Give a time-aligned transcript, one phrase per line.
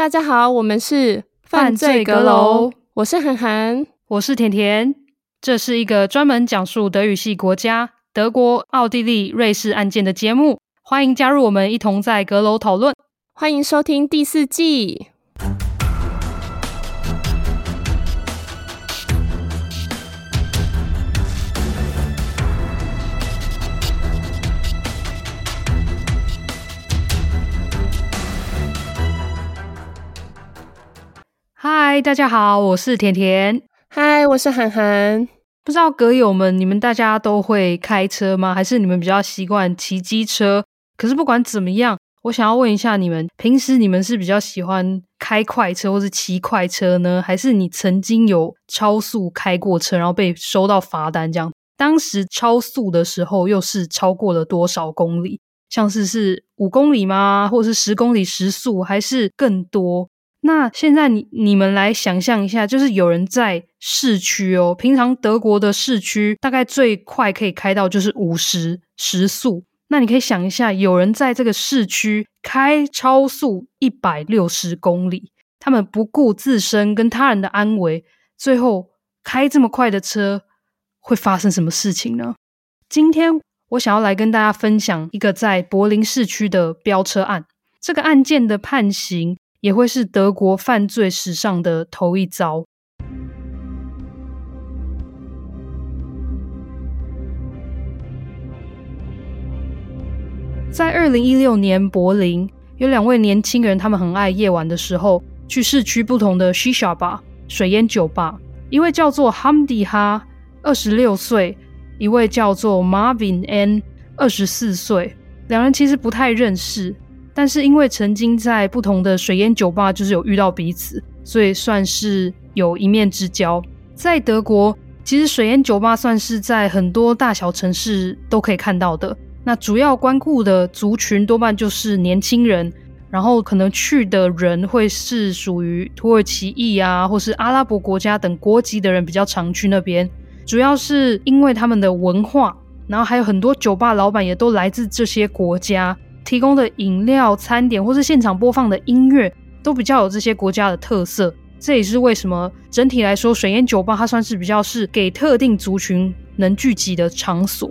[0.00, 4.94] 大家好，我们是犯罪阁楼，我是涵涵，我是甜甜。
[5.42, 12.94] 这是一个专门讲述德语系国家德国、奥地利、瑞士案件的节目，欢迎加入我们，一同在阁楼讨论。
[13.34, 15.08] 欢迎收听第四季。
[31.62, 33.60] 嗨，大家好，我是甜甜。
[33.90, 35.28] 嗨，我是涵涵。
[35.62, 38.54] 不知道阁友们，你们大家都会开车吗？
[38.54, 40.64] 还是你们比较习惯骑机车？
[40.96, 47.22] 可是不管怎么样，我想要问一下你们，平时你们是比较喜欢开快车，或是骑快车呢？
[47.22, 51.52] 还是你曾经有超速开过车，然后被收到罚单这样？
[51.76, 55.38] 当时超速的时候，又是超过了多少公里？
[55.68, 57.46] 像是是五公里吗？
[57.52, 60.08] 或是十公里时速，还是更多？
[60.42, 69.64] 那现在你你们来想象一下，就是有人在市区哦，平常德国的市区大概最快可以开到就是五十时速。
[69.88, 78.04] 那你可以想一下，有人在这个市区开超速一百六十公里，他们不顾自身跟他人的安危，
[78.38, 78.90] 最后
[79.22, 80.42] 开这么快的车，
[81.00, 82.34] 会发生什么事情呢？
[82.88, 83.32] 今天
[83.70, 87.44] 我想要来跟大家分享一个在柏林市区的飙车案，
[87.78, 89.36] 这个案件的判刑。
[89.60, 92.64] 也会是德国犯罪史上的头一遭。
[100.70, 108.38] 在二零一六年，柏林有两位年轻人，他们很爱夜晚的时候去市区不同的 shishaba 水烟酒吧。
[108.70, 110.22] 一位叫做 Hamdi Ha，
[110.62, 111.54] 二十六岁；
[111.98, 113.82] 一位叫做 Marvin N，
[114.16, 115.14] 二十四岁。
[115.48, 116.94] 两人其实不太认识。
[117.32, 123.62] 但是因为曾经在不同的水烟酒吧就是有遇到彼此，所以算是有一面之交。
[123.94, 129.16] 在德国，其实水烟酒吧算是在很多大小城市都可以看到的。
[129.44, 132.70] 那主要光顾的族群多半就是年轻人，
[133.10, 140.08] 然后可能去的人会是属于土耳其裔啊，或是阿拉伯国家等国籍的人比较常去那边。
[140.44, 142.54] 主要是因为他们的文化，
[142.86, 145.96] 然后还有很多酒吧老板也都来自这些国家。
[146.24, 149.32] 提供的饮料、餐点或是现场播放的音乐，
[149.62, 151.34] 都比较有这些国家的特色。
[151.58, 157.70] 这也是为什么整体来说，水烟酒吧它算是比较是给特定族群能聚集的场所。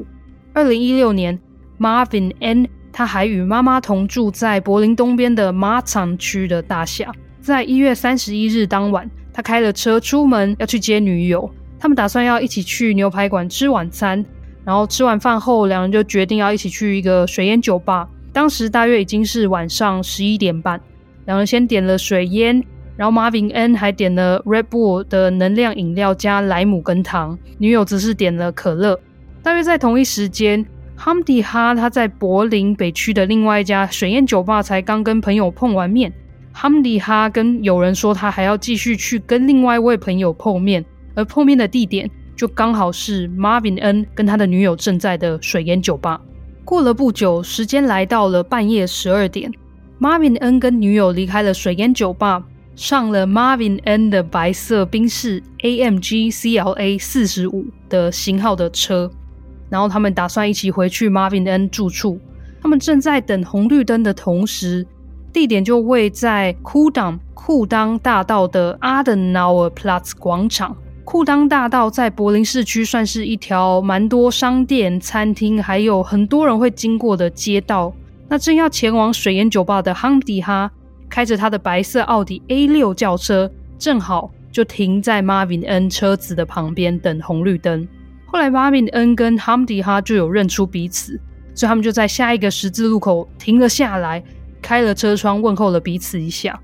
[0.54, 1.40] 二零一六年
[1.80, 7.12] ，Marvin N 他还与妈妈同住在柏林东边的 Marzahn 区的大厦。
[7.42, 11.50] 在一月三十一日当晚，他开了车出门要去接女友，
[11.80, 14.24] 他们打算要一起去牛排馆吃晚餐。
[14.66, 18.08] 然后吃完饭后，两人就决定要一起去一个水烟酒吧。
[18.32, 20.80] 当时大约已经是晚上十一点半，
[21.26, 22.64] 两人先点了水烟，
[22.96, 29.00] 然后 Marvin N 还点了 Red Bull 的能量饮料加莱姆跟糖，女友则是点了可乐。
[29.42, 30.66] 大约在同一时间
[30.98, 36.14] ，Hamdi Ha 他在柏林北区的另外一家水烟酒吧才刚跟朋友碰完面。
[36.54, 40.84] Hamdi Ha 跟友人说他还要继续去跟另外一位朋友碰面，
[41.16, 46.20] 而碰面的地点就刚好是 Marvin N 跟他的女友正在的水烟酒吧。
[46.70, 49.52] 过了不久，时间来到了半夜十二点
[50.00, 52.44] ，Marvin N 跟女友离开了水烟酒吧，
[52.76, 59.10] 上了 Marvin N 的白色宾士 AMG CLA 四十五的型号的车，
[59.68, 62.20] 然后他们打算一起回去 Marvin N 住处。
[62.62, 64.86] 他们正在等红绿灯的同时，
[65.34, 70.78] 地点就位在库当库当大道的 Adenauer Platz 广场。
[71.12, 77.92] 库当大道在柏林市区算是一条蛮多商店、餐厅，还有很多人会经过的街道。
[78.28, 80.70] 那正要前往水烟酒吧的哈姆迪哈
[81.10, 87.88] 开着他的白色奥迪 A6 轿车，正好就停在 Marvin N 车子的旁边等红绿灯。
[88.28, 91.20] 后来 Marvin N 跟哈姆迪哈就有认出彼此，
[91.56, 94.24] 所以他们就在下一个十字路口停了下来，
[94.62, 96.62] 开了车窗问候了彼此一下。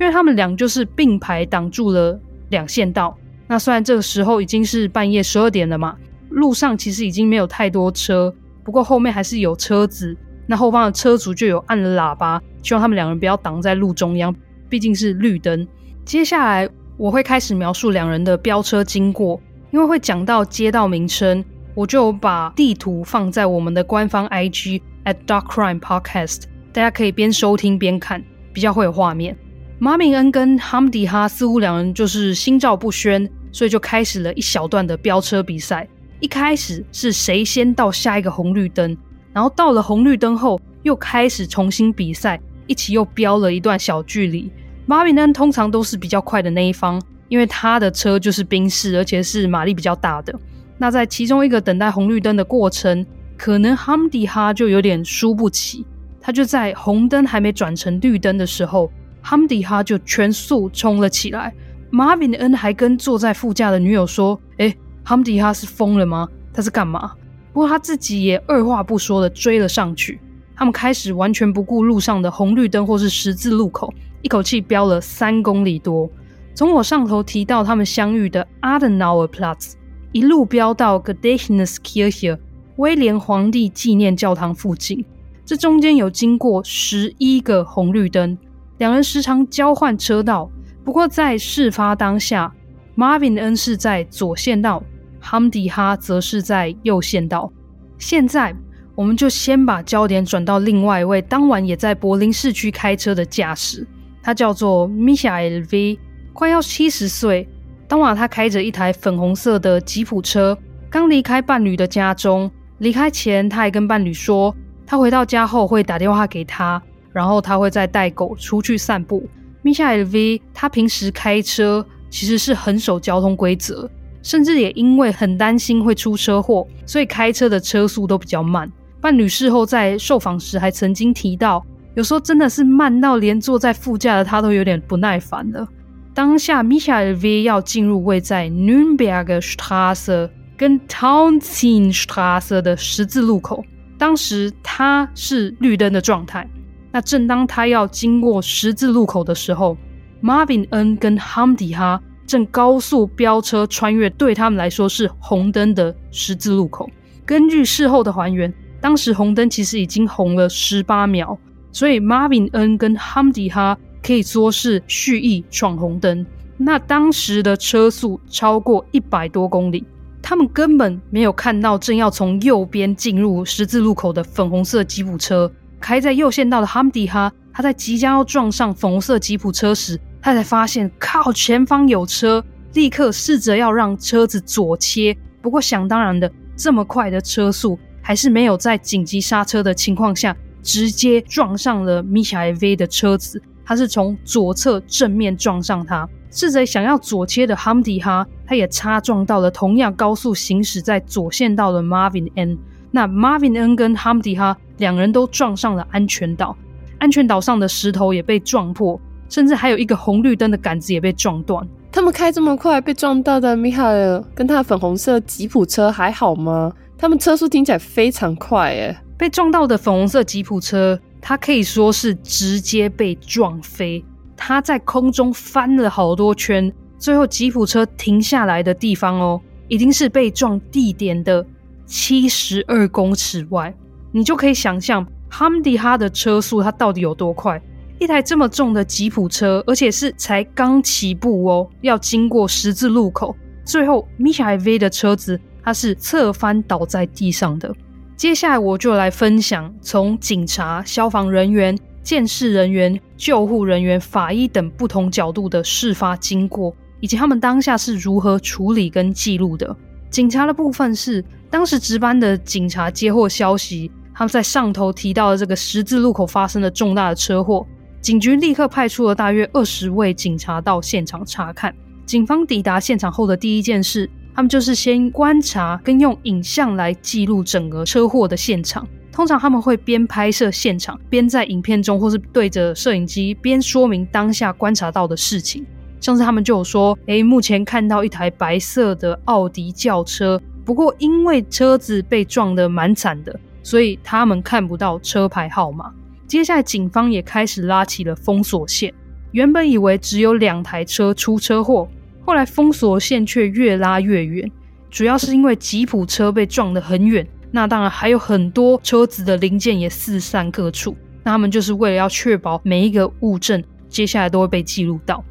[0.00, 2.18] 因为他们俩就是并排挡住了
[2.48, 3.14] 两线道。
[3.52, 5.94] 那虽然这个时候已经是半夜十二点了嘛，
[6.30, 8.34] 路上其实已经没有太多车，
[8.64, 10.16] 不过后面还是有车子。
[10.46, 14.34] 那后方的车主就有按了喇叭，希望他们两人不要挡在路中央，
[14.70, 15.68] 毕竟是绿灯。
[16.02, 16.66] 接下来
[16.96, 19.38] 我会开始描述两人的飙车经过，
[19.70, 21.44] 因为会讲到街道名称，
[21.74, 29.36] 我就把地图放在我们的官方 IG at Dark Crime Podcast，大家可以边收听边看，比较会有画面。
[29.78, 33.30] Marvin N 跟哈姆迪哈似乎两人就是心照不宣。
[33.52, 35.86] 所以就开始了一小段的飙车比赛。
[36.18, 38.96] 一开始是谁先到下一个红绿灯，
[39.32, 44.50] 然后到了红绿灯后又开始重新比赛，一起又飙了一段小距离。
[44.86, 50.32] 马宾恩通常都是比较快的那一方，因为他的车就是宾士，而且是马力比较大的。
[50.78, 53.04] 那在其中一个等待红绿灯的过程，
[53.36, 55.84] 可能哈姆迪哈就有点输不起，
[56.20, 58.90] 他就在红灯还没转成绿灯的时候，
[59.20, 61.52] 哈姆迪哈就全速冲了起来。
[61.94, 64.74] 马宾恩还跟坐在副驾的女友说：“诶，
[65.04, 66.26] 哈姆迪哈是疯了吗？
[66.50, 67.12] 他是干嘛？”
[67.52, 70.18] 不过他自己也二话不说的追了上去。
[70.56, 73.92] 他们开始完全不顾路上的红绿灯或是十字路口，
[74.22, 76.10] 一口气飙了三公里多。
[76.54, 79.74] 从我上头提到他们相遇的 Adenauerplatz，
[80.12, 82.38] 一路飙到 Gedächtniskirche
[82.76, 85.04] 威廉皇帝纪念教堂附近。
[85.44, 88.38] 这中间有经过十一个红绿灯，
[88.78, 90.50] 两人时常交换车道。
[90.84, 92.52] 不过在事发当下
[92.96, 94.82] ，Marvin 恩是在左线道
[95.22, 97.52] ，Hamdi 哈则是在右线道。
[97.98, 98.54] 现在。
[98.94, 103.86] 我们就先把焦点转到另外一位当晚也在柏林市区开车的驾驶，
[104.22, 105.98] 他叫做 Michael V，
[106.34, 107.48] 快要七十岁。
[107.88, 110.56] 当晚他开着一台粉红色的吉普车，
[110.90, 112.50] 刚离开伴侣的家中。
[112.78, 114.54] 离开前，他还跟伴侣说，
[114.86, 116.80] 他回到家后会打电话给他，
[117.14, 119.26] 然后他会再带狗出去散步。
[119.62, 123.88] Michael V 他平时开车其实是很守交通规则，
[124.22, 128.70] 甚至也因为很担心会出车祸，所以开车的车速都比较慢。
[129.00, 131.64] 伴侣事后在受访时还曾经提到，
[131.94, 135.66] 有时候真的是慢到连坐在副驾的他都有点不耐烦了。
[136.14, 143.64] 当下，Michael V 要进入位在 Nürnberger Straße 跟 Townsend Straße 的十字路口，
[143.96, 146.48] 当时他是绿灯的状态。
[146.92, 149.76] 那正当他要经过十字路口的时候
[150.22, 156.88] ，Marvin N 跟 Hamdi 哈正高速飙车穿越对他们来说是红灯的十字路口。
[157.24, 158.52] 根据事后的还原。
[158.80, 161.38] 当时红灯其实已经红了十八秒，
[161.70, 166.26] 所以 Marvin N 跟 Hamdi 哈可以说是蓄意闯红灯。
[166.56, 169.86] 那当时的车速超过一百多公里，
[170.20, 175.48] 他们根本没有看到正要从右边进入十字路口的粉红色吉普车。
[175.82, 182.42] 开在右线道的 Hamdi 哈，他在即将要撞上粉红色吉普车时，他才发现靠前方有车，
[182.74, 185.14] 立刻试着要让车子左切。
[185.42, 187.78] 不过想当然的，这么快的车速。
[188.04, 193.40] 还是没有在紧急刹车的情况下，直接撞上了米夏埃 V 的车子。
[193.64, 202.58] 他是从左侧正面撞上他，试着想要左切的哈姆迪哈，他也擦撞到了同样高速行驶在左线道的 Marvin N。
[202.92, 206.56] 那 Marvin N 跟哈姆迪哈两人都撞上了安全岛，
[206.98, 211.66] 安全岛上的石头也被撞破，甚至还有一个红绿灯的杆子也被撞断。
[211.90, 216.72] 他们开这么快，被撞到的米哈尔跟他的粉红色吉普车还好吗？
[216.96, 224.04] 他们车速听起来非常快，诶，被撞到的粉红色吉普车，它可以说是直接被撞飞。
[224.36, 231.44] 它在空中翻了好多圈，最后吉普车停下来的地方哦，已经是被撞地点的
[231.86, 233.74] 七十二公尺外。
[234.10, 237.60] 你就可以想象哈姆迪哈的车速它到底有多快。
[237.98, 243.34] 一台这么重的吉普车，而且是才刚起步哦，要经过十字路口，
[243.64, 245.40] 最后米夏埃 V 的车子。
[245.64, 247.72] 它是侧翻倒在地上的。
[248.16, 259.76] 接下来我就来分享从警察、消防人员、鉴识人员、救护人员、法医等不同角度的事发经过，以及他们当下是如何处理跟记录的。
[260.12, 267.66] 警察的部分是，当时值班的警察接获消息，他们在上头提到的这个十字路口发生了重大的车祸，
[268.02, 271.74] 警局立刻派出了大约二十位警察到现场查看。
[272.04, 274.08] 警方抵达现场后的第一件事。
[274.34, 278.88] 他们就是先观察跟用影像来记录整个车祸的现场。
[279.12, 285.66] 通常他们会边拍摄现场，边在影片中或是对着摄影机边说明当下观察到的事情。
[286.02, 295.90] 像是他们就有说：“诶，目前看到一台白色的奥迪轿车，不过因为车子被撞得蛮惨的，所以他们看不到车牌号码。”
[296.26, 298.92] 接下来警方也开始拉起了封锁线。
[299.30, 301.88] 原本以为只有两台车出车祸。
[302.24, 304.50] 后来封锁线却越拉越远，
[304.90, 310.96] 主要是因为吉普车被撞得很远，那当然还有很多车子的零件也四散各处。
[311.24, 315.22] 那他们就是为了要确保每一个物证接下来都会被记录到。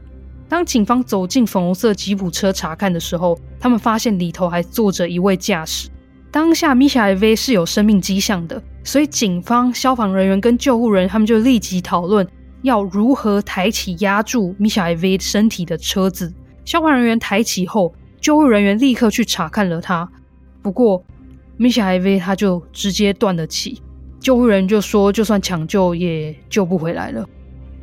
[0.52, 5.88] 当警方走进粉红色吉普车查看的时候，他们发现里头还坐着一位驾驶。
[6.30, 12.28] 当下米夏埃 V 是有生命迹象的，所以警方、消防人员跟救护人他们就立即讨论
[12.64, 16.34] 要如何抬起压住米夏埃 V 身体的车子。
[16.66, 20.12] 消防人员抬起后，救护人员立刻去查看了他。
[20.62, 21.02] 不过，
[21.56, 23.82] 米夏埃 V 他就直接断了气。
[24.20, 27.26] 救护人就说，就算抢救也救不回来了。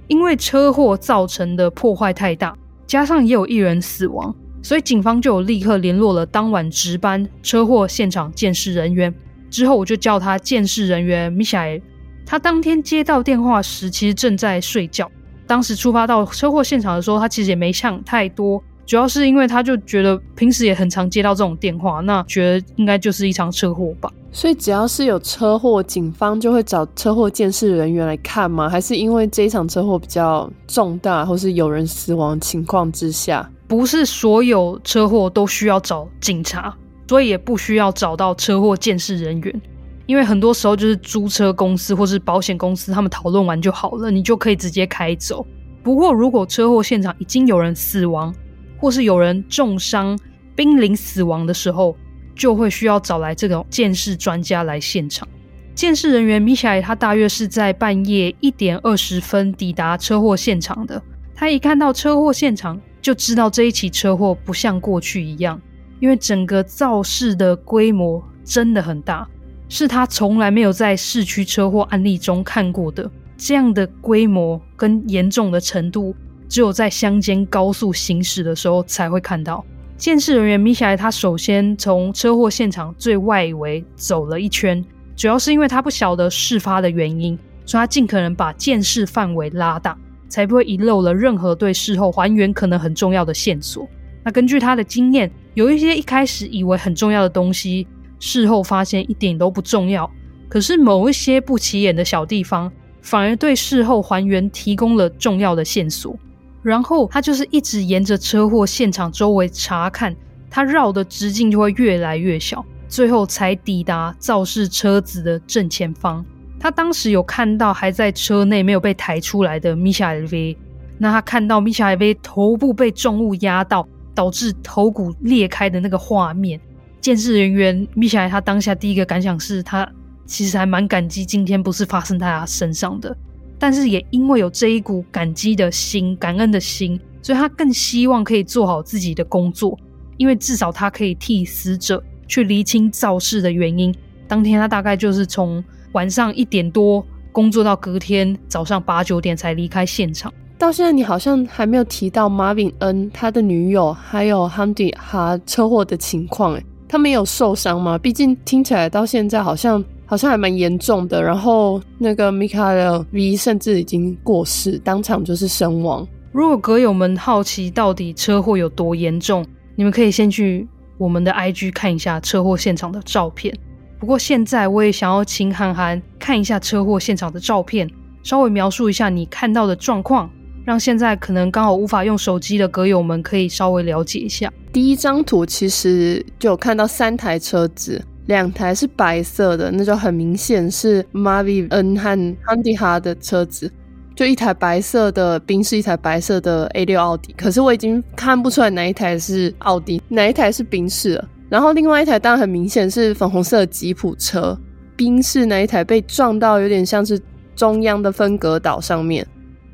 [0.09, 9.15] 因为车祸造成的破坏太大，加上也有一人死亡，所以警方就有立刻联络了当晚值班车祸现场鉴识人员。
[9.51, 11.81] 之后我就叫他鉴识人员米歇尔。
[12.27, 15.11] 他当天接到电话时，其实正在睡觉。
[15.47, 24.11] 当时出发到车祸现场的时候，他其实也没想太多，主要是因为他就觉得平时也很常接到这种电话，那觉得应该就是一场车祸吧。
[24.33, 28.67] 所以只要是有车祸，警方就会找车祸鉴识人员来看吗？
[28.67, 33.47] 还是因为这一场车祸比较重大，或是有人死亡情况之下？
[33.67, 36.75] 不是所有车祸都需要找警察，
[37.09, 39.63] 所以也不需要找到车祸鉴识人员。
[40.07, 45.47] 因为很多时候就是租车公司或是保险公司，他们讨论完就好了，你就可以直接开走。
[45.83, 48.35] 不过，如果车祸现场已经有人死亡，
[48.79, 50.19] 或是有人重伤、
[50.55, 51.97] 濒临死亡的时候，
[52.35, 55.27] 就会需要找来这种鉴识专家来现场。
[55.75, 61.01] 鉴识人员米夏尔他大约是在半夜一点二十分抵达车祸现场的。
[61.35, 65.61] 他一看到车祸现场，就知道这一起车祸不像过去一样，
[66.01, 69.29] 因为整个肇事的规模真的很大。
[69.69, 76.13] 是他从来没有在市区车祸案例中看过的这样的规模跟严重的程度，
[76.49, 79.65] 只有在乡间高速行驶的时候才会看到。
[79.97, 84.85] 鉴识人员米夏尔他首先从车祸现场最外围走了一圈，
[85.17, 87.37] 主要是因为他不晓得事发的原因，
[87.67, 93.89] 所以他尽可能把鉴识范围拉大，才不会遗漏了任何对事后还原可能很重要的线索。
[94.25, 97.87] 那根据他的经验，有一些一开始以为很重要的东西。
[98.21, 100.11] 事后发现一点都不重要，
[100.49, 102.69] 可是某一些不起眼的小地方，
[103.01, 106.19] 反而对事后还原提供了重要的线索。
[106.63, 110.15] 然后他就是一直沿着车祸现场周围查看，
[110.51, 116.25] 他绕的直径就会越来越小，最后才抵达肇事车子的正前方。
[116.61, 120.57] 他当时有看到还在车内没有被抬出来的米夏尔 V，
[120.99, 126.61] 那他看到米夏尔 V 头部被重物压到，导致头骨裂开的那个画面。
[127.01, 129.89] 鉴识人员米夏尔他当下第一个感想是他
[130.27, 133.17] 其实还蛮感激今天不是发生在他身上的，
[133.59, 139.79] 但是也因为有这一股感激的心、感恩的心，所以他更希望可以做好自己的工作，
[140.17, 143.95] 因为至少他可以替死者去厘清肇事的原因。
[144.27, 145.63] 当天他大概就是从
[145.93, 150.33] 晚上一点多工作到隔天早上八九点才离开现场。
[150.59, 156.65] 到现在你好像还没有提到 Marvin N 他的女友还有 Hamdi 哈车祸的情况诶。
[156.89, 157.97] 他没有受伤吗？
[157.99, 161.23] 毕竟听起来到现在好像好像还蛮严重的。
[161.23, 166.05] 然后那个 Mikhail V 甚至已经过世，当场就是身亡。
[166.33, 169.47] 如果歌友们好奇到底车祸有多严重，
[169.77, 173.57] 你们可以先去我们的 IG 看一下车祸现场的照片。
[174.01, 177.89] 不过现在我也想要请韩寒看一下车祸现场的照片，
[178.23, 180.29] 稍微描述一下你看到的状况。
[180.65, 184.53] 让现在可能刚好无法用手机的歌友们可以稍微了解一下。
[184.71, 193.71] 第一张图其实就有看到三台车子，两台是白色的，那就很明显是 Marvin 和 Hamdi 哈的车子。
[194.15, 197.33] 就一台白色的宾士，一台白色的 A6 奥迪。
[197.33, 201.29] 可是我已经看不出来哪一台是奥迪，哪一台是宾士了。
[201.49, 204.59] 然后另外一台当然很明显是粉红色吉普车，
[204.95, 207.19] 宾士那一台被撞到有点像是
[207.57, 209.27] 中央的分隔岛上面。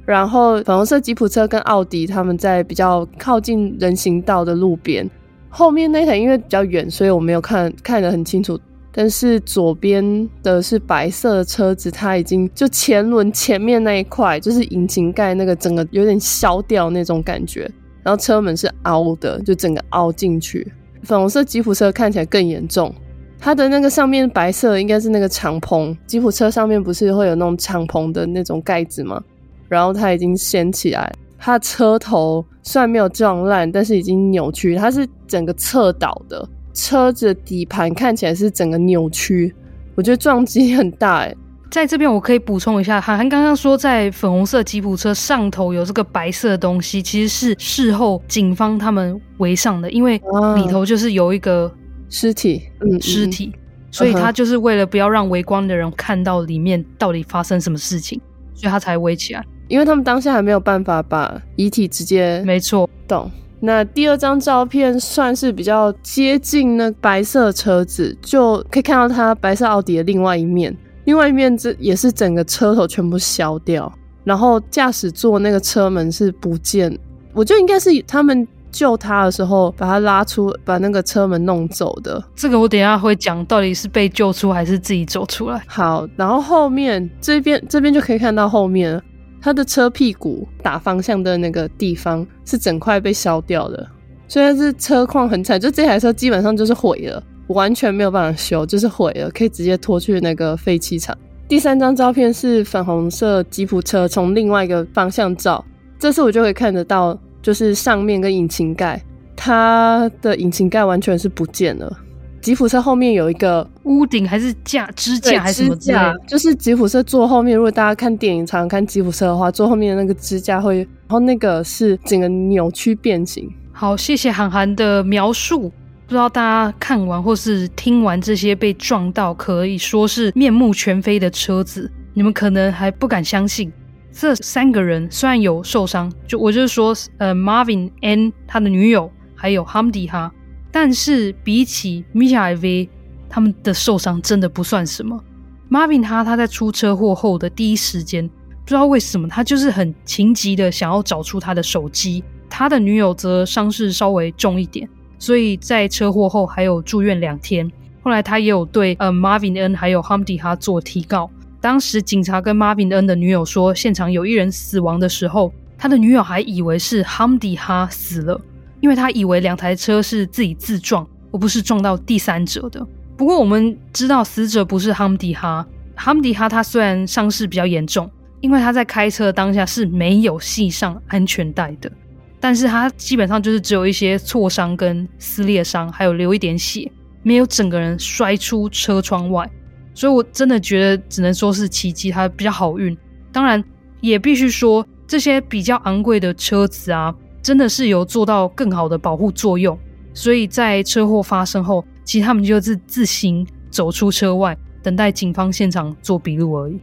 [0.04, 5.10] 然后粉红色吉普车跟奥迪他们在比较靠近人行道的路边，
[5.56, 8.58] 后面那台因为比较远，所以我没有看看得很清楚。
[8.90, 17.70] 但是左边的是白色的车子，它已经就前轮前面那一块，就是引擎盖那个整个有点削掉那种感觉。
[18.02, 20.66] 然后车门是凹的，就整个凹进去。
[21.04, 22.92] 粉红色吉普车看起来更严重，
[23.38, 29.22] 它的那个上面白色应该是那个敞篷，吉普车上面不是会有那种敞篷的那种盖子吗？
[29.68, 31.12] 然后它已经掀起来，
[31.44, 39.54] 它的车头虽然没有撞烂，但是已经扭曲，它是整个侧倒的，车子的底盘看起来是整个扭曲，
[39.94, 41.36] 我觉得撞击很大哎。
[41.70, 50.18] 在这边我可以补充一下，韩寒刚刚说在粉红色吉普车上头有这个白色的东西，其实是事后警方他们围上的，因为
[50.56, 51.70] 里头就是有一个
[52.08, 53.52] 尸体，嗯，尸体，
[53.90, 58.18] 所以他就是为了不要让围观的人看到里面到底发生什么事情，
[58.54, 59.44] 所以他才围起来。
[59.68, 63.30] 因为他们当下还没有办法把遗体直接，没错，懂。
[63.60, 73.90] 那第二张照片算是比较接近那白色车子，就可以看到它白色奥迪的另外一面，另外一面这也是整个车头全部削掉，
[74.22, 76.94] 然后驾驶座那个车门是不见，
[77.32, 82.22] 我觉得应该是他们救他的时候把他拉出，把那个车门弄走的。
[82.36, 85.62] 这个我等一下会讲，到底是被救出还是自己走出来。
[85.66, 89.00] 好，然后后面这边这边就可以看到后面
[89.44, 89.46] 了。
[89.46, 93.86] 他的车屁股打方向的那个地方是整块被烧掉的，
[94.26, 101.14] 虽然是车况很惨，就这台车基本上就是毁了，完全没有办法修，就是毁了，可以直接拖去那个废弃场。
[101.46, 105.62] 第三张照片是粉红色吉普车从另外一个方向照，
[105.98, 108.98] 这次我就可以看得到，就是上面跟引擎盖，
[109.36, 111.98] 它的引擎盖完全是不见了。
[112.44, 116.14] 吉普车后面有一个屋顶还是架支架还是什么支架？
[116.28, 123.50] 就是吉普车坐后面，如果大家看电影常常看吉普车的话，坐后面的那个支架会，然后那个是整个扭曲变形。
[123.72, 125.72] 好，谢谢韩寒的描述。
[126.06, 133.72] 不知道大家看完或是听完这些被撞到可以说是面目全非的车子，你们可能还不敢相信，
[134.12, 140.30] 这三个人虽然有受伤，就我就是说，呃，Marvin N 他的女友还有 Hamdi 哈，
[140.74, 142.88] 但是比起 Misha V
[143.28, 145.22] 他们的受伤真的不算什么。
[145.70, 154.88] Marvin 他他在出车祸后的第一时间，不知道为什么他就是很情急的想要找出他的手机，他的女友则伤势稍微重一点。
[155.16, 157.70] 所以在车祸后还有住院两天，
[158.02, 161.30] 后来他也有对呃 Marvin N 还有 Hamdi 哈做提告。
[161.60, 168.40] 当时警察跟 Marvin N 的女友说，现场有一人死亡的时候，他的女友还以为是 Hamdi 哈死了，
[168.84, 172.86] 因为他以为两台车是自己自撞，而不是撞到第三者的。
[173.16, 178.10] 不过我们知道死者不是哈姆迪哈哈姆迪哈他虽然伤势比较严重，
[178.42, 181.90] 因为他在开车当下是没有系上安全带的。
[182.38, 189.50] 但是他基本上就是只有一些挫伤跟撕裂伤，还有流一点血，没有整个人摔出车窗外，
[189.94, 192.94] 所以我真的觉得只能说是奇迹，他比较好运。
[193.32, 193.64] 当然
[194.02, 197.14] 也必须说，这些比较昂贵的车子啊，
[197.44, 199.78] 真的是有做到更好的保护作用，
[200.12, 206.80] 所以在车祸发生后，其实他们就是自行走出车外，等待警方现场做笔录而已。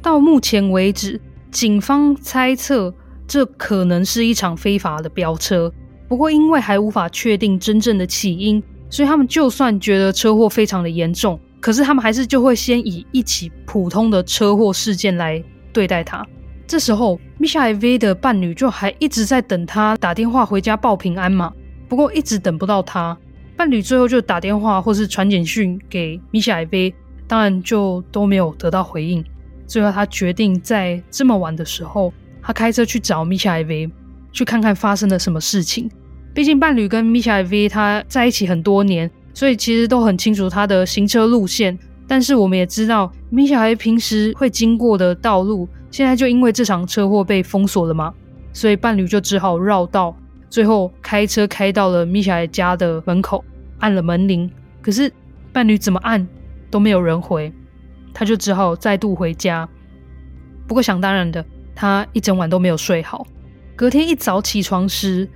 [0.00, 2.94] 到目前为止，警方猜测。
[3.26, 5.72] 这可能是一场非法的飙车，
[6.06, 16.22] 不过因为还无法确定真正的起因，所以他们就算觉得车祸非常的严重，可是他们还是就会先以一起普通的车祸事件来对待他。
[16.66, 21.52] 这时候，Misha V 的伴侣就还一直在等他打电话回家报平安嘛，
[21.88, 23.16] 不过一直等不到他，
[23.56, 26.94] 伴侣最后就打电话或是传简讯给 Misha V，
[27.26, 29.24] 当然就都没有得到回应。
[29.66, 32.12] 最后他决定在这么晚的时候。
[32.46, 33.90] 他开车去找 Misha V，
[34.30, 35.90] 去看看发生了什么事情。
[36.34, 41.78] 毕竟伴侣跟 Misha V 他在一起很多年，所以其实都很清楚他的行车路线。
[42.06, 48.12] 但是我们也知道，Misha V 平时会经过的道路，现在就因为这场车祸被封锁了嘛，
[48.52, 50.12] 所以伴侣就只好绕道，
[50.50, 53.44] 最后开车开到了 Misha V 家的门口，
[53.78, 54.50] 按了门铃。
[54.82, 55.12] 可是
[55.52, 56.26] 伴侣怎么按
[56.68, 57.52] 都没有人回，
[58.12, 59.68] 他就只好再度回家。
[60.66, 61.44] 不过想当然的。
[61.76, 63.24] 他一整晚都没有睡好。
[63.76, 65.28] 隔天一早起床时，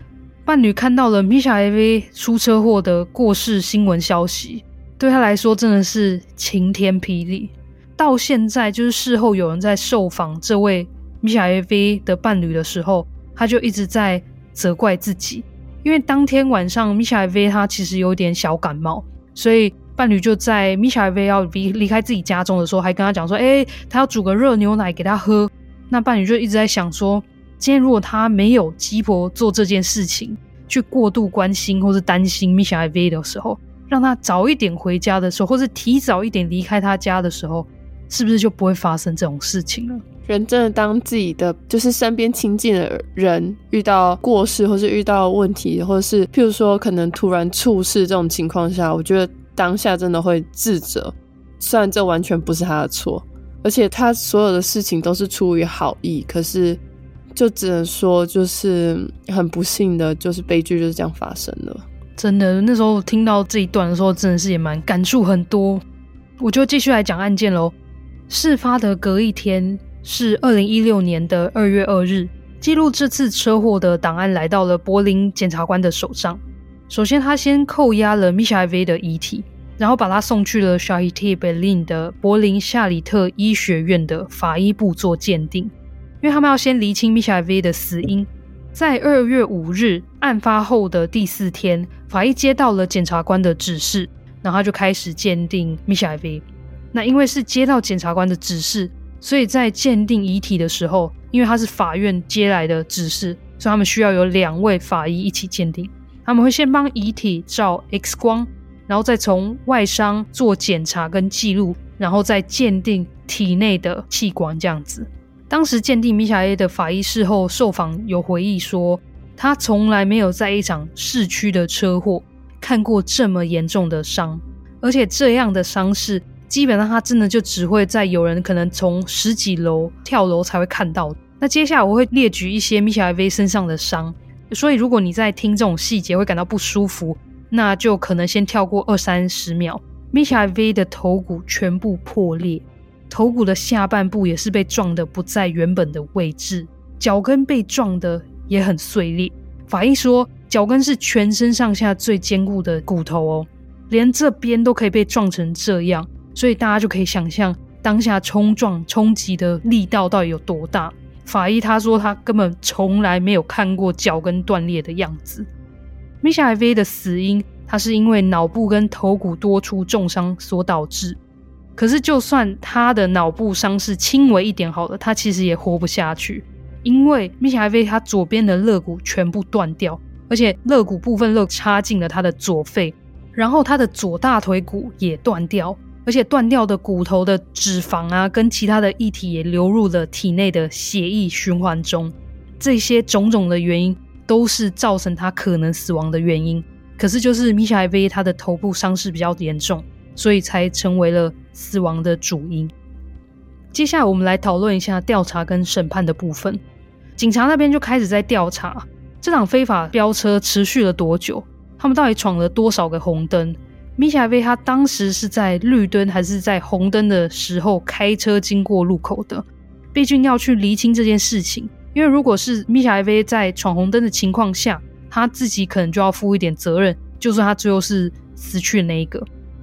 [0.44, 4.64] 伴侣看到了 Misha V 出车祸的过世新闻消息，
[4.98, 7.48] 对他来说真的是晴天霹雳。
[7.98, 10.86] 到现在，就是事后有人在受访这位
[11.20, 15.42] Misha V 的伴侣的时候，他就一直在责怪自己，
[15.82, 19.02] 因为当天晚上 Misha V 他其实有点小感冒，
[19.34, 25.50] 所以伴侣就在 Misha V 要离离开自己家中的时候，还跟他讲说：“哎，他要煮个热牛奶给他喝。”
[25.90, 27.20] 那伴侣就一直在想说，
[27.58, 30.36] 今天如果他没有鸡婆做这件事情，
[30.68, 33.58] 去过度关心或是担心 Misha V 的时候，
[33.88, 37.66] 让他早一点回家的时候，或是提早一点离开他家的时候，
[38.08, 40.00] 是不是就不会发生这种事情了？
[40.26, 51.12] 人真的当自己的就是身边亲近的人遇到过世，或是遇到问题，或者是譬如说可能突然猝死这种情况下，我觉得当下真的会自责，
[51.58, 53.22] 虽然这完全不是他的错。
[53.64, 56.78] 而且他所有的事情都是出于好意，可是
[57.34, 61.76] 就只能说，就是很不幸的，就是悲剧就是这样发生了。
[62.16, 65.78] 真的，那时候听到这一段的时候，真的是也蛮感触很多。
[66.38, 67.70] 我就继续来讲案件喽。
[68.28, 72.28] 事发的隔一天是二零一六年的二月二日，
[72.60, 76.38] 记录这次车祸的档案来到了柏林检察官的手上。
[76.88, 79.42] 首先，他先扣押了 Misha V 的遗体。
[79.78, 85.66] 然后把他送去了 Charité Berlin 的柏林夏里特医学院的法医部做鉴定，
[86.20, 88.26] 因为他们要先厘清 Misha V 的死因。
[88.72, 94.08] 在二月五日案发后的第四天，法医接到了检察官的指示，
[94.42, 96.42] 然后他就开始鉴定 Misha V。
[96.92, 105.88] 那因为是接到检察官的指示，所以在鉴定遗体的时候，因为他是法院接来的指示，所以他们需要有两位法医一起鉴定。
[106.24, 108.46] 他们会先帮遗体照 X 光。
[108.86, 115.06] 然后再从外伤做检查跟记录，然后再鉴定体内的器官这样子。
[115.46, 118.98] 当时鉴定米小 A 的法医事后受访有回忆说，
[119.36, 122.22] 他从来没有在一场市区的车祸
[122.58, 124.40] 看过这么严重的伤，
[124.80, 131.14] 而且这样的伤势基本上他真的就只会在有人可能从十几楼跳楼才会看到。
[131.38, 134.12] 那接下来我会列举一些米夏 A 身上的伤，
[134.52, 137.16] 所以如果你在听这种细节会感到不舒服，
[137.50, 139.80] 那就可能先跳过二三十秒。
[140.10, 142.60] 米夏 A 的头骨全部破裂。
[143.10, 146.66] 头骨的下半部也是被撞得不在原本的位置，
[146.98, 149.30] 脚跟被撞得也很碎裂。
[149.66, 153.46] 法医说，脚跟是全身上下最坚固的骨头哦，
[153.90, 156.06] 连这边都可以被撞成这样，
[156.38, 160.88] 所以大家就可以想象当下冲撞冲击的力道到底有多大。
[161.24, 165.44] 法医他说，他根本从来没有看过脚跟断裂的样子。
[166.20, 171.18] 米夏 V 的死因，他是因为脑部跟头骨多处重伤所导致。
[171.74, 176.44] 可是，就算他的脑部伤势轻微一点好了，他其实也活不下去，
[176.84, 182.94] 因为米夏 V 他左边的肋骨全部断掉，而且肋骨部分又插进了他的左肺，
[183.32, 185.76] 然后他的左大腿骨也断掉，
[186.08, 192.10] 而且断掉的骨头的脂肪啊，跟其他的液体也流入了体内的血液循环中，
[192.58, 193.94] 这些种种的原因
[194.26, 196.64] 都是造成他可能死亡的原因。
[196.96, 199.84] 可是，就是米夏 V 他的头部伤势比较严重。
[200.14, 202.68] 所以才成为了死亡的主因。
[203.70, 206.58] 接下来，我们来讨论一下调查跟审判的部分。
[207.14, 208.84] 警察那边就开始在调查
[209.20, 211.40] 这场非法飙车持续了多久，
[211.78, 213.54] 他们到底闯了多少个红灯？
[214.00, 219.44] 米夏 V 他当时是在绿灯还是在红灯的时候开车经过路口的？
[219.92, 224.80] 毕竟要去厘清这件事情，因为如果是米夏 V 在闯红灯的情况下，
[225.10, 229.20] 他自己可能就要负一点责任，就算他最后是死去的那一个。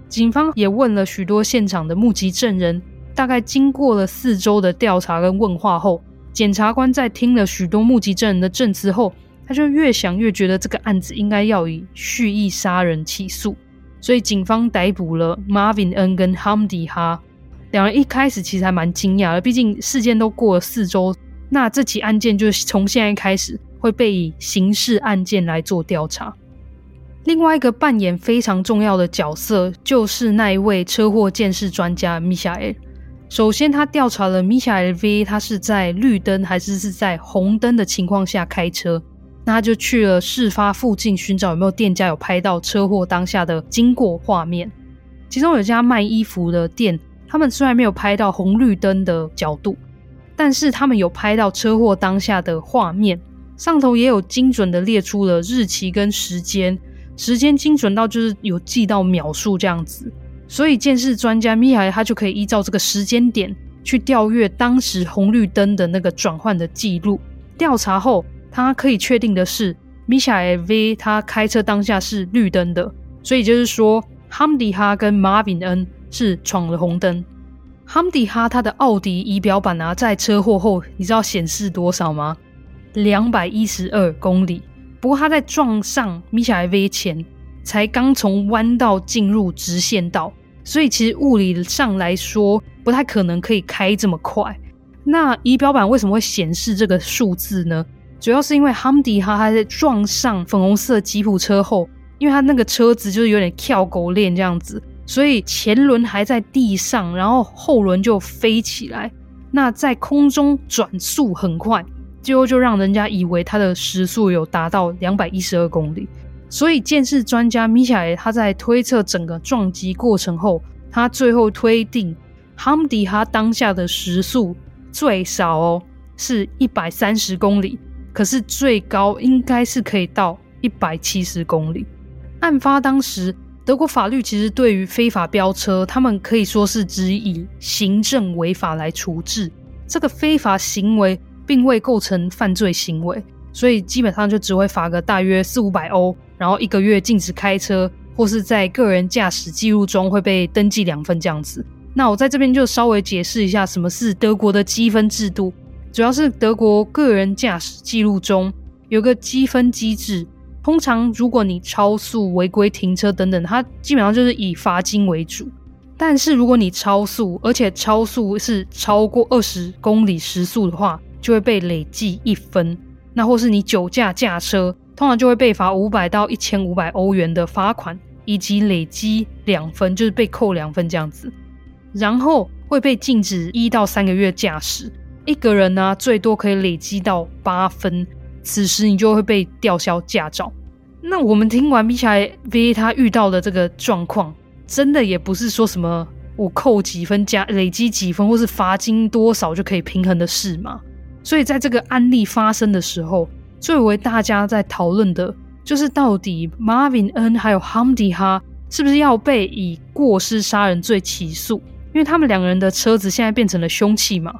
[0.09, 2.81] 警方也问了许多现场的目击证人，
[3.15, 9.13] 大概经过了四周的调查跟问话后，检察官在听了许多目击证人的证词后，
[9.47, 13.55] 他就越想越觉得这个案子应该要以蓄意杀人起诉，
[14.05, 17.19] 所以警方逮捕了 Marvin N 跟 Hamdi 哈
[17.71, 17.95] 两人。
[17.95, 21.11] 一开始其实还蛮惊讶的，毕竟事件都过了四周，
[21.49, 26.31] 那这起案件就从现在开始会被以刑事案件来做调查。
[27.23, 32.75] 另外一个扮演非常重要的角色，就是那一位车祸鉴识专家米夏 L。
[33.27, 39.01] 首先，他调查了米夏 L V，他是在绿灯还是是在红灯的情况下开车。
[39.45, 44.69] 那他就去了事发附近寻找有没有店家有拍到车祸当下的经过画面。
[45.29, 49.77] 其中有家卖衣服的店，他们虽然没有拍到红绿灯的角度，
[50.35, 53.19] 但是他们有拍到车祸当下的画面，
[53.55, 56.77] 上头也有精准的列出了日期跟时间。
[57.17, 60.11] 时间精准到就是有记到秒数这样子，
[60.47, 63.55] 所以鉴识专家米夏他就可以依照这个时间点
[63.85, 67.19] 去调阅当时红绿灯的那个转换的记录。
[67.57, 72.89] 调查后，他可以确定的是，米夏 V 他开车当下是绿灯的，
[73.21, 77.21] 所以就是说，哈姆迪哈跟马宾恩是闯了红灯。
[77.83, 82.37] 哈姆迪哈他的奥迪仪表板啊，在车祸后，你知道显示多少吗？
[82.93, 84.61] 两百一十二公里。
[85.01, 87.25] 不过他在撞上米夏 V 前，
[87.61, 90.31] 才刚从弯道进入直线道，
[90.63, 94.57] 所以其实物理上来说不太可能可以开这么快。
[95.03, 97.85] 那仪表板为什么会显示这个数字呢？
[98.25, 109.11] 主要是因为哈姆迪哈他在撞上粉红色吉普车后，因为他那个车子就是有点跳狗链这样子，所以前轮还在地上，然后后轮就飞起来，
[109.51, 111.85] 那在空中转速很快。
[112.23, 116.09] 最后就让人家以为他的时速有达到两百一十二公里，
[116.49, 120.59] 所以鉴识专家米夏尔他在推测整个撞击过程后，
[120.89, 122.15] 他最后推定
[122.55, 124.57] 哈姆迪哈当下的时速
[124.91, 125.83] 最少哦
[126.17, 127.77] 是一百三十公里，
[128.15, 131.85] 可是最高应该是可以到一百七十公里。
[132.39, 139.51] 案发当时，德国法律其实对于非法飙车，他们可以说是只以行政违法来处置
[139.87, 141.19] 这个非法行为。
[141.47, 143.23] 并未构成犯罪行为，
[143.53, 151.63] 所以基本上就只会罚个大约四五百欧，然后一个月禁止开车，或是在个人驾驶记录中会被登记两分这样子。
[151.93, 155.53] 那我在这边就稍微解释一下什么是德国的积分制度，
[155.95, 158.51] 主要是德国个人驾驶记录中
[158.89, 160.27] 有个积分机制。
[160.61, 165.47] 通常如果你超速、违规停车等等，它基本上就是以罚金为主。
[165.95, 172.77] 但是如果你超速，而且超速是超过二十公里时速的话，就会被累计一分，
[173.13, 181.31] 那或是你酒驾驾车，通常就会被罚五百到一千五百欧元的罚款，以及累积两分，就是被扣两分这样子。
[181.93, 184.91] 然后会被禁止一到三个月驾驶，
[185.25, 188.05] 一个人呢、最多可以累积到八分，
[188.43, 190.51] 此时你就会被吊销驾照。
[191.01, 194.33] 那我们听完 Michael 他遇到的这个状况，
[194.65, 200.79] 真的也不是说什么我扣几分加累积几分，或是罚金多少就可以平衡的事嘛。
[201.23, 203.27] 所以在这个案例发生的时候，
[203.59, 205.33] 最为大家在讨论的
[205.63, 211.57] 就是到底 Marvin N 还有 Hamdi 哈是不是要被以过失杀人罪起诉？
[211.93, 214.33] 因为他们两个人的车子现在变成了凶器嘛，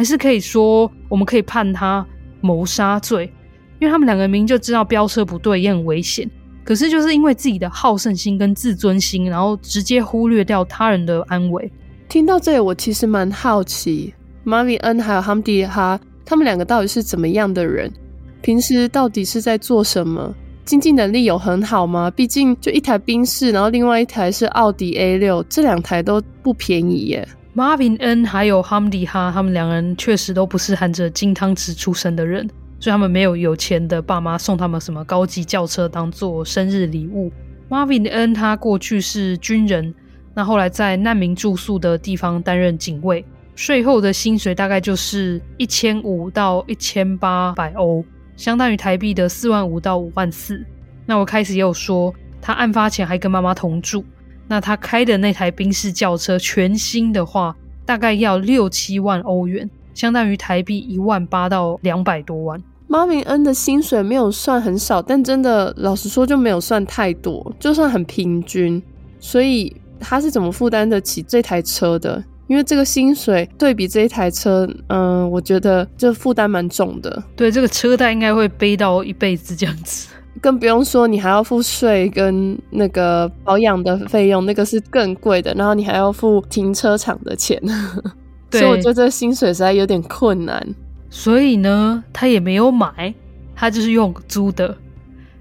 [0.00, 2.02] 还是可以说我们可以判他
[2.40, 3.30] 谋杀罪？
[3.78, 6.26] 因为他们两个明明就知道飙车不对，也很危险，
[6.64, 11.70] 可是就是因为自己的好胜心跟自尊心，然后直接忽略掉他人的安危。
[12.08, 17.92] 听到这里，我其实蛮好奇，Marvin N 还有 Hamdi 哈他们两个到底是怎么样的人？
[18.40, 20.34] 平时到底是在做什么？
[20.64, 22.10] 经济能力有很好吗？
[22.10, 27.28] 毕竟就一台宾士，然后另外一台是奥迪 A 六，这两台都不便宜耶。
[27.54, 37.32] Marvin N 还有 Hamdi 哈，他们两人确实都不是含着金汤匙出生的人，所以他们没有有钱的爸妈送他们什么高级轿车当做生日礼物。
[37.68, 39.92] Marvin N 他过去是军人，
[40.32, 43.24] 那后来在难民住宿的地方担任警卫，
[43.56, 48.04] 税后的薪水大概就是一千五到一千八百欧。
[48.36, 50.64] 相当于台币的四万五到五万四。
[51.04, 54.04] 那我开始也有说，他案发前还跟妈妈同住。
[54.50, 57.54] 那他开的那台宾士轿车全新的话，
[57.86, 62.60] 大概要六七万欧元，相当于台币一万八到两百多万。
[62.88, 68.82] Marvin N 的薪水没有算很少，但真的老实说就没有算太多，就算很平均。
[69.20, 72.20] 所以他是怎么负担得起这台车的？
[72.48, 77.22] 因为这个薪水对比这一台车，嗯、呃，我觉得这负担蛮重的。
[77.36, 80.08] 对，这个车贷应该会背到一辈子这样子。
[80.40, 85.52] 更不用说你还要付税跟那个保养的费用，那个是更贵的。
[85.54, 87.60] 然后你还要付停车场的钱，
[88.50, 90.66] 对，所以我觉得这薪水实在有点困难。
[91.08, 93.14] 所以呢，他也没有买，
[93.56, 94.76] 他就是用租的，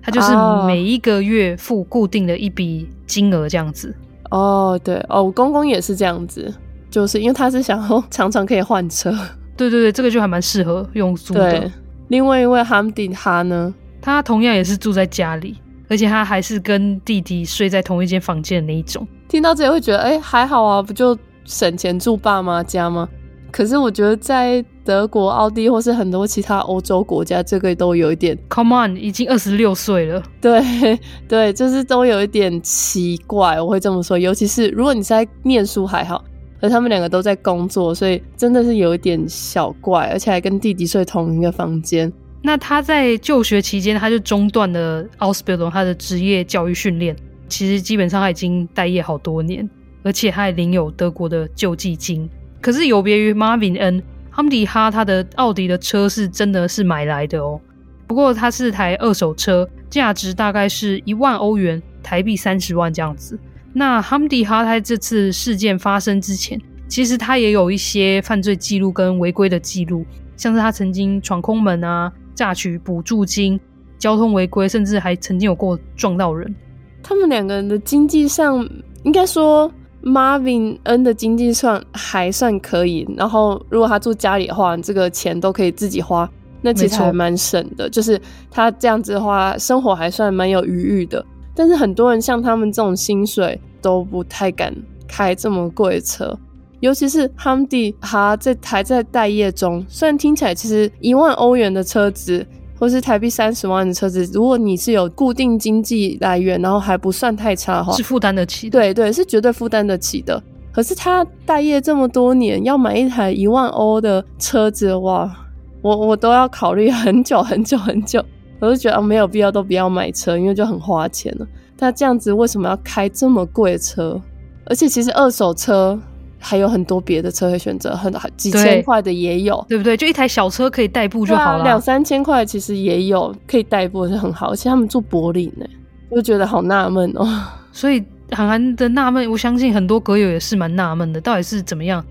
[0.02, 0.32] 他就是
[0.65, 3.93] 每一个月付固定的一笔金额这样子。
[4.32, 6.54] 哦，对哦，我公公也是这样子。
[6.91, 9.12] 就是因为他是想要常常可以换车，
[9.56, 11.52] 对对对，这个就还蛮适合用租的。
[11.52, 11.71] 对，
[12.08, 15.57] 另外一位 Hamdi 哈呢，他同样也是住在家里，
[15.88, 19.07] 而且他还是跟弟弟睡在同一间房间的那一种。
[19.27, 23.07] 听到这里会觉得，哎、欸，还好啊，不就省钱住爸妈家吗？
[23.51, 30.21] 可是我觉得在德国、奥地利或是很多其他欧洲国家，这个都有一点，Come on，已经二十六岁了。
[30.39, 30.62] 对
[31.27, 34.17] 对，就是都有一点奇怪，我会这么说。
[34.17, 36.23] 尤其是如果你是在念书还好。
[36.62, 42.12] 而他们两个都在工作，所以真的是有一点小怪，而且还跟弟弟睡同一个房间。
[42.41, 47.15] 那他在就学期间，他就中断了奥斯皮隆他的职业教育训练。
[47.47, 49.67] 其实基本上他已经待业好多年，
[50.04, 52.30] 而且他还领有德国的救济金。
[52.62, 57.60] 可是有别于 Marvin N，Hamdi 哈他的奥迪的车是真的是买来的哦。
[58.08, 63.38] 不过它是台二手车，价值大概是一万欧元，台币三十万这样子。
[63.73, 70.04] 那哈姆迪哈在这次事件发生之前，其实他也有一些犯罪记录跟违规的记录，
[70.36, 73.60] 像是他曾经闯空门啊、诈取补助金、
[73.97, 76.56] 交通违规，甚至还曾经有过撞到人。
[77.04, 78.65] 他们两个人的经济上，
[79.04, 79.69] 应该说
[80.02, 83.06] Marvin N 的经济上还算可以。
[83.17, 86.30] 然后如果他住家里的话，这个钱都可以自己花，
[86.62, 87.89] 那其实还蛮省的。
[87.89, 88.17] 就是
[88.49, 91.25] 他这样子的话，生活还算蛮有余裕的。
[91.54, 94.73] 但是很多人像他们这种薪水都不太敢
[95.10, 96.39] 开这么贵的车，
[96.79, 99.85] 尤其是 Hamdi 哈在还在待业中。
[99.87, 102.45] 虽然听起来其实一万欧元的车子，
[102.77, 108.69] 或是台币三十万的车子，如果你是有固定经济来源，然后还不算太差的话，是负担得起。
[108.69, 110.41] 对对，是绝对负担得起的。
[110.71, 115.29] 可是他待业这么多年，要买一台一万欧的车子，哇，
[115.81, 118.23] 我我都要考虑很久很久很久。
[118.61, 121.47] 我就觉得啊，没有必要都不要买车，因为就很花钱了。
[121.77, 124.21] 他这样子为什么要开这么贵的车？
[124.65, 125.99] 而且其实二手车
[126.39, 129.95] 还有很多别的车可以选择，很几千块的也有，对不对？
[129.97, 134.52] 就一台小车可以代步就好了，两三千块其实也有可以代步，是很好。
[134.52, 135.65] 而且他们住柏林呢，
[136.10, 137.28] 我就觉得好纳闷哦。
[137.71, 142.04] 所以韩寒的纳闷，我相信很多歌友也是蛮纳闷的，到底是怎么样？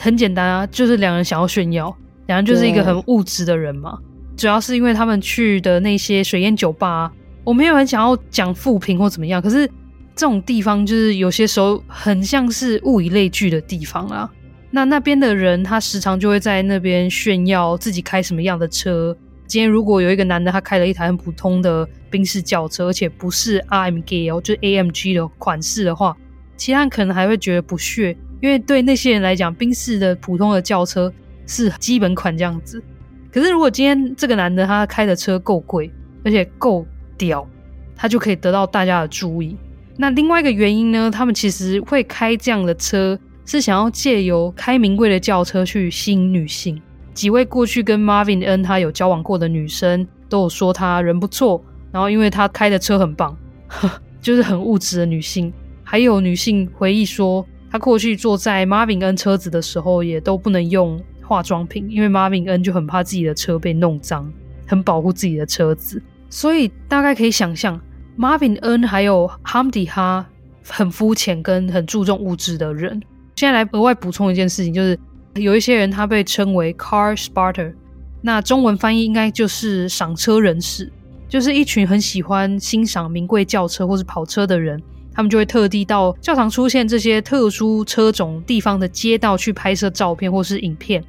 [0.00, 1.94] 很简单啊，就是两人想要炫耀，
[2.26, 3.98] 两人就是一个很物质的人嘛。
[4.36, 7.12] 主要是因为他们去的那些水烟酒吧啊，
[7.44, 9.70] 我没有很想要讲负评或怎么样，可是
[10.14, 14.30] 这种地方就是有些时候很像是物以类聚的地方啊。
[14.70, 19.16] 那那边的人他时常就会在那边炫耀自己开什么样的车。
[19.46, 26.16] 今天如果有一个男的他开了一台很普通的宾士轿车，而且不是 R M G 哦，就 AMG 的款式的话，
[26.56, 31.12] 其他人可能还会觉得不屑，因为对那些人来讲，宾士的普通的轿车。
[31.46, 32.82] 是基本款这样子。
[33.30, 35.92] 可是如果今天这个男的他开的车够贵，
[36.24, 36.86] 而且够
[37.18, 37.46] 屌，
[37.94, 39.54] 他就可以得到大家的注意。
[39.96, 46.80] 那另外一个原因呢，他们其实会开这样的车，是想要借由开名贵的轿车去吸引女性。
[47.12, 53.36] 几位过去跟 Marvin N 他有交往过的女生都有说他人不错，然后因为他开的车很棒，
[53.68, 53.88] 呵，
[54.20, 55.52] 就是很物质的女性。
[55.84, 64.28] 还有女性回忆说，她过去坐在 Marvin N 车子的时候，也都不能用化妆品，因为 Marvin N 就很怕自己的车被弄脏，
[64.66, 66.02] 很保护自己的车子。
[66.28, 67.80] 所以大概可以想象
[68.18, 70.26] ，Marvin N 还有 Hamdi 哈
[70.66, 73.02] 很肤浅跟很注重物质的人。
[73.36, 74.98] 现在来额外补充一件事情，就是。
[75.36, 77.74] 有一些人他被称为 car spotter，
[78.20, 80.88] 那中文翻译应该就是赏车人士，
[81.28, 84.80] 就是一群很喜欢欣赏名贵轿车或是跑车的人，
[85.12, 91.02] 他们就会特地到较常出现这些特殊车种地方的街道去拍摄照片或是影片。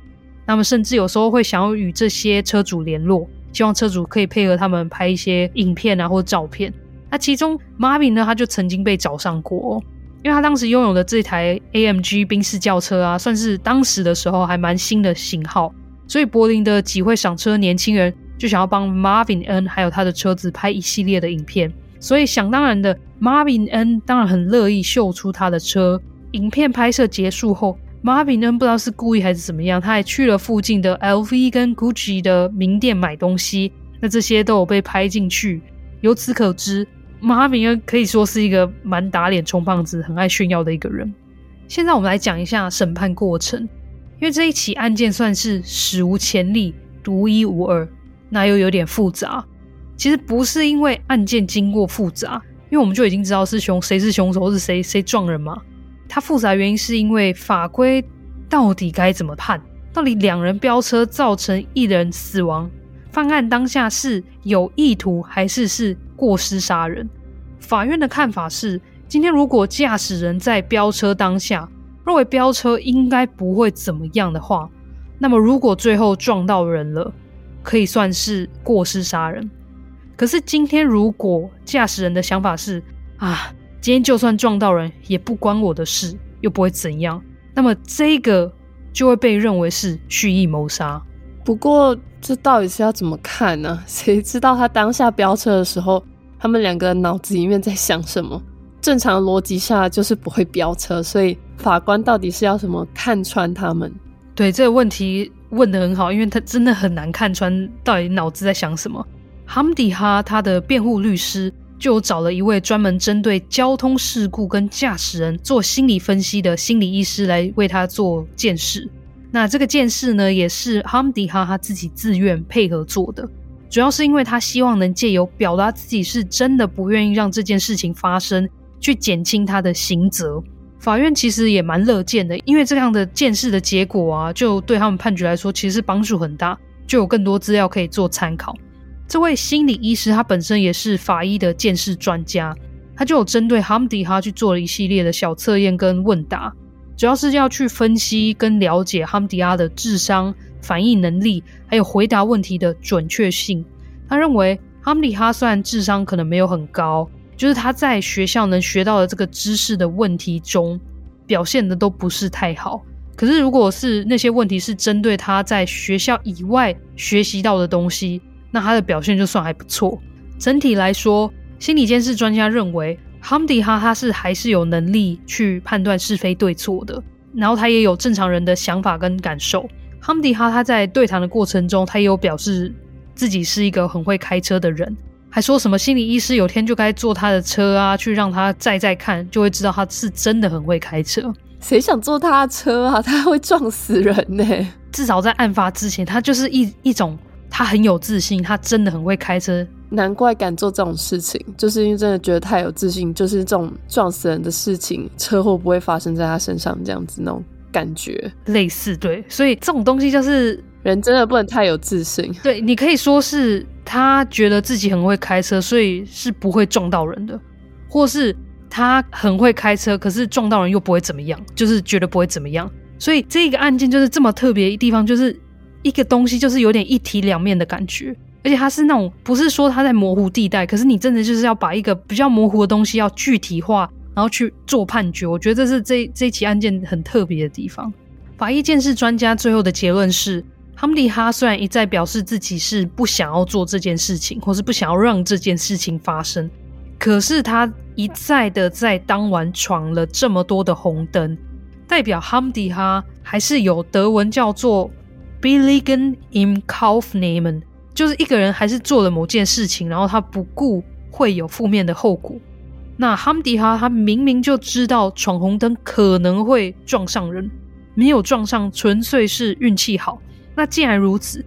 [0.48, 6.74] 那么甚至有时候会想要与这些车主联络，希望车主可以配合他们拍一些影片啊或照片。
[7.10, 9.82] 那其中 Marvin 呢，他就曾经被找上过。
[10.24, 15.72] 因为他当时拥有的这台 AMG 宾士轿车啊，算是当时的时候还蛮新的型号，
[16.08, 26.02] 所以柏林的几位赏车年轻人就想要帮 Marvin N 还有他的车子拍一系列的影片，所以想当然的，Marvin N 当然很乐意秀出他的车。
[26.32, 35.62] 影片拍摄结束后，Marvin N 不知道是故意还是怎么样，他还去了附近的 LV 跟 Gucci 的名店买东西，那这些都有被拍进去。
[36.02, 36.88] 由此可知。
[37.26, 41.12] Marvin N 可以说是一个蛮打脸充胖子、很爱炫耀的一个人。
[41.68, 43.60] 现在我们来讲一下审判过程，
[44.20, 47.88] 因为这一起案件算是史无前例、独一无二，
[48.30, 49.44] 那又有点复杂。
[49.98, 55.60] 其实不是因为案件经过复杂，因为我们就已经知道是凶谁是凶手，是谁谁撞人嘛。
[56.08, 58.06] 它复杂原因是因为法规
[58.48, 59.60] 到底该怎么判？
[59.92, 62.70] 到底两人飙车造成一人死亡，
[63.10, 65.98] 犯案当下是有意图还是是？
[66.18, 67.10] 过失杀人，
[67.66, 71.68] 法院的看法是：今天如果驾驶人在飙车当下
[72.06, 74.70] 认为飙车应该不会怎么样的话，
[75.18, 77.12] 那么如果最后撞到人了，
[77.64, 79.50] 可以算是过失杀人。
[80.16, 82.82] 可是今天如果驾驶人的想法是
[83.18, 83.52] 啊，
[83.82, 87.22] 今天就算撞到人也不关我的事，又不会怎样，
[87.54, 88.52] 那么这个
[88.94, 91.02] 就会被认为是蓄意谋杀。
[91.44, 93.84] 不过，这到底是要怎么看呢？
[93.86, 96.04] 谁知道他当下飙车的时候，
[96.46, 98.40] 他们两个脑子里面在想什么？
[98.80, 103.92] 正常逻辑下就是不会飙车，所以法官到底是要什么看穿他们？
[104.36, 109.04] 对，这个问题问得很好，因为他真的很难看穿到底脑子在想什么。
[109.48, 118.88] 哈姆迪哈他的辩护律师就找了一位专门针对交通事故跟驾驶人做心理分析的心理医师来为他做鉴识。
[119.32, 123.28] 那这个件事呢，也是哈姆迪哈他自己自愿配合做的，
[123.76, 128.48] 主要是因为他希望能借由表达自己是真的不愿意让这件事情发生，
[128.80, 130.42] 去减轻他的刑责。
[130.80, 136.58] 法院其实也蛮乐见的，因为这样的鉴识的结果啊，就对他们判决来说其实帮助很大，
[136.88, 138.56] 就有更多资料可以做参考。
[139.10, 142.56] 这位心理医师他本身也是法医的鉴识专家，
[142.96, 146.50] 他就有针对哈姆迪哈去做了一系列的小测验跟问答。
[146.96, 150.34] 主要是要去分析跟了解哈姆迪哈的智商、
[150.66, 153.64] 反应能力，还有回答问题的准确性。
[154.10, 160.80] 他认为哈姆迪哈虽然智商可能没有很高，就是他在学校能学到的这个知识的问题中
[161.28, 162.84] 表现的都不是太好。
[163.16, 170.02] 可是如果是那些问题是针对他在学校以外学习到的东西，那他的表现就算还不错。
[170.40, 172.98] 整体来说，心理监视专家认为。
[173.28, 177.02] 哈姆迪哈他是还是有能力去判断是非对错的，
[177.34, 179.68] 然后他也有正常人的想法跟感受。
[180.06, 182.72] 哈姆迪哈他在对谈的过程中，他也有表示
[183.16, 184.96] 自己是一个很会开车的人，
[185.32, 191.34] 还说什么心理医师有天就该坐他的车啊，去让他载载看，就会知道他是真的很会开车。
[191.60, 193.02] 谁想坐他的车啊？
[193.02, 194.46] 他会撞死人呢。
[194.92, 197.18] 至少在案发之前，他就是一一种
[197.50, 199.66] 他很有自信，他真的很会开车。
[199.90, 207.44] 难怪敢做这种事情，就是因为真的觉得太有自信，就是这种撞死人的事情，车祸不会发生在他身上这样子那种
[207.76, 212.34] 感觉，类似对，所以这种东西就是人真的不能太有自信。
[212.42, 217.38] 对，你可以说是他觉得自己很会开车，所以是不会撞到人的，
[217.90, 218.34] 或是
[218.70, 222.72] 他很会开车，可是撞到人又不会怎么样，就是觉得不会怎么样。
[222.98, 225.38] 所以这个案件就是这么特别的地方，就是
[225.82, 228.16] 一个东西就是有点一体两面的感觉。
[228.42, 235.28] 而且它是那种不是说它在模糊地带，可是你真的就是要把一个比较模糊的东西要具体化，然后去做判决。
[235.28, 237.94] 我觉得这是这这起案件很特别的地方。
[238.38, 240.44] 法医鉴识专家最后的结论是，
[240.76, 246.50] 哈姆迪哈虽然一再表示自己是不想要做这件事情，或是不想要让这件事情发生，
[246.98, 251.38] 可是他一再的在当晚闯了这么多的红灯，
[251.88, 254.92] 代表哈姆迪哈还是有德文叫做
[255.42, 257.62] billigen im Kauf-nehmen，
[257.94, 262.36] 就是一个人还是做了某件事情，然后他不顾会有负面的后果。
[262.98, 267.50] 那哈姆迪哈他明明就知道闯红灯可能会撞上人。
[267.94, 270.22] 没有撞上，纯粹是运气好。
[270.54, 271.40] 那既然如此，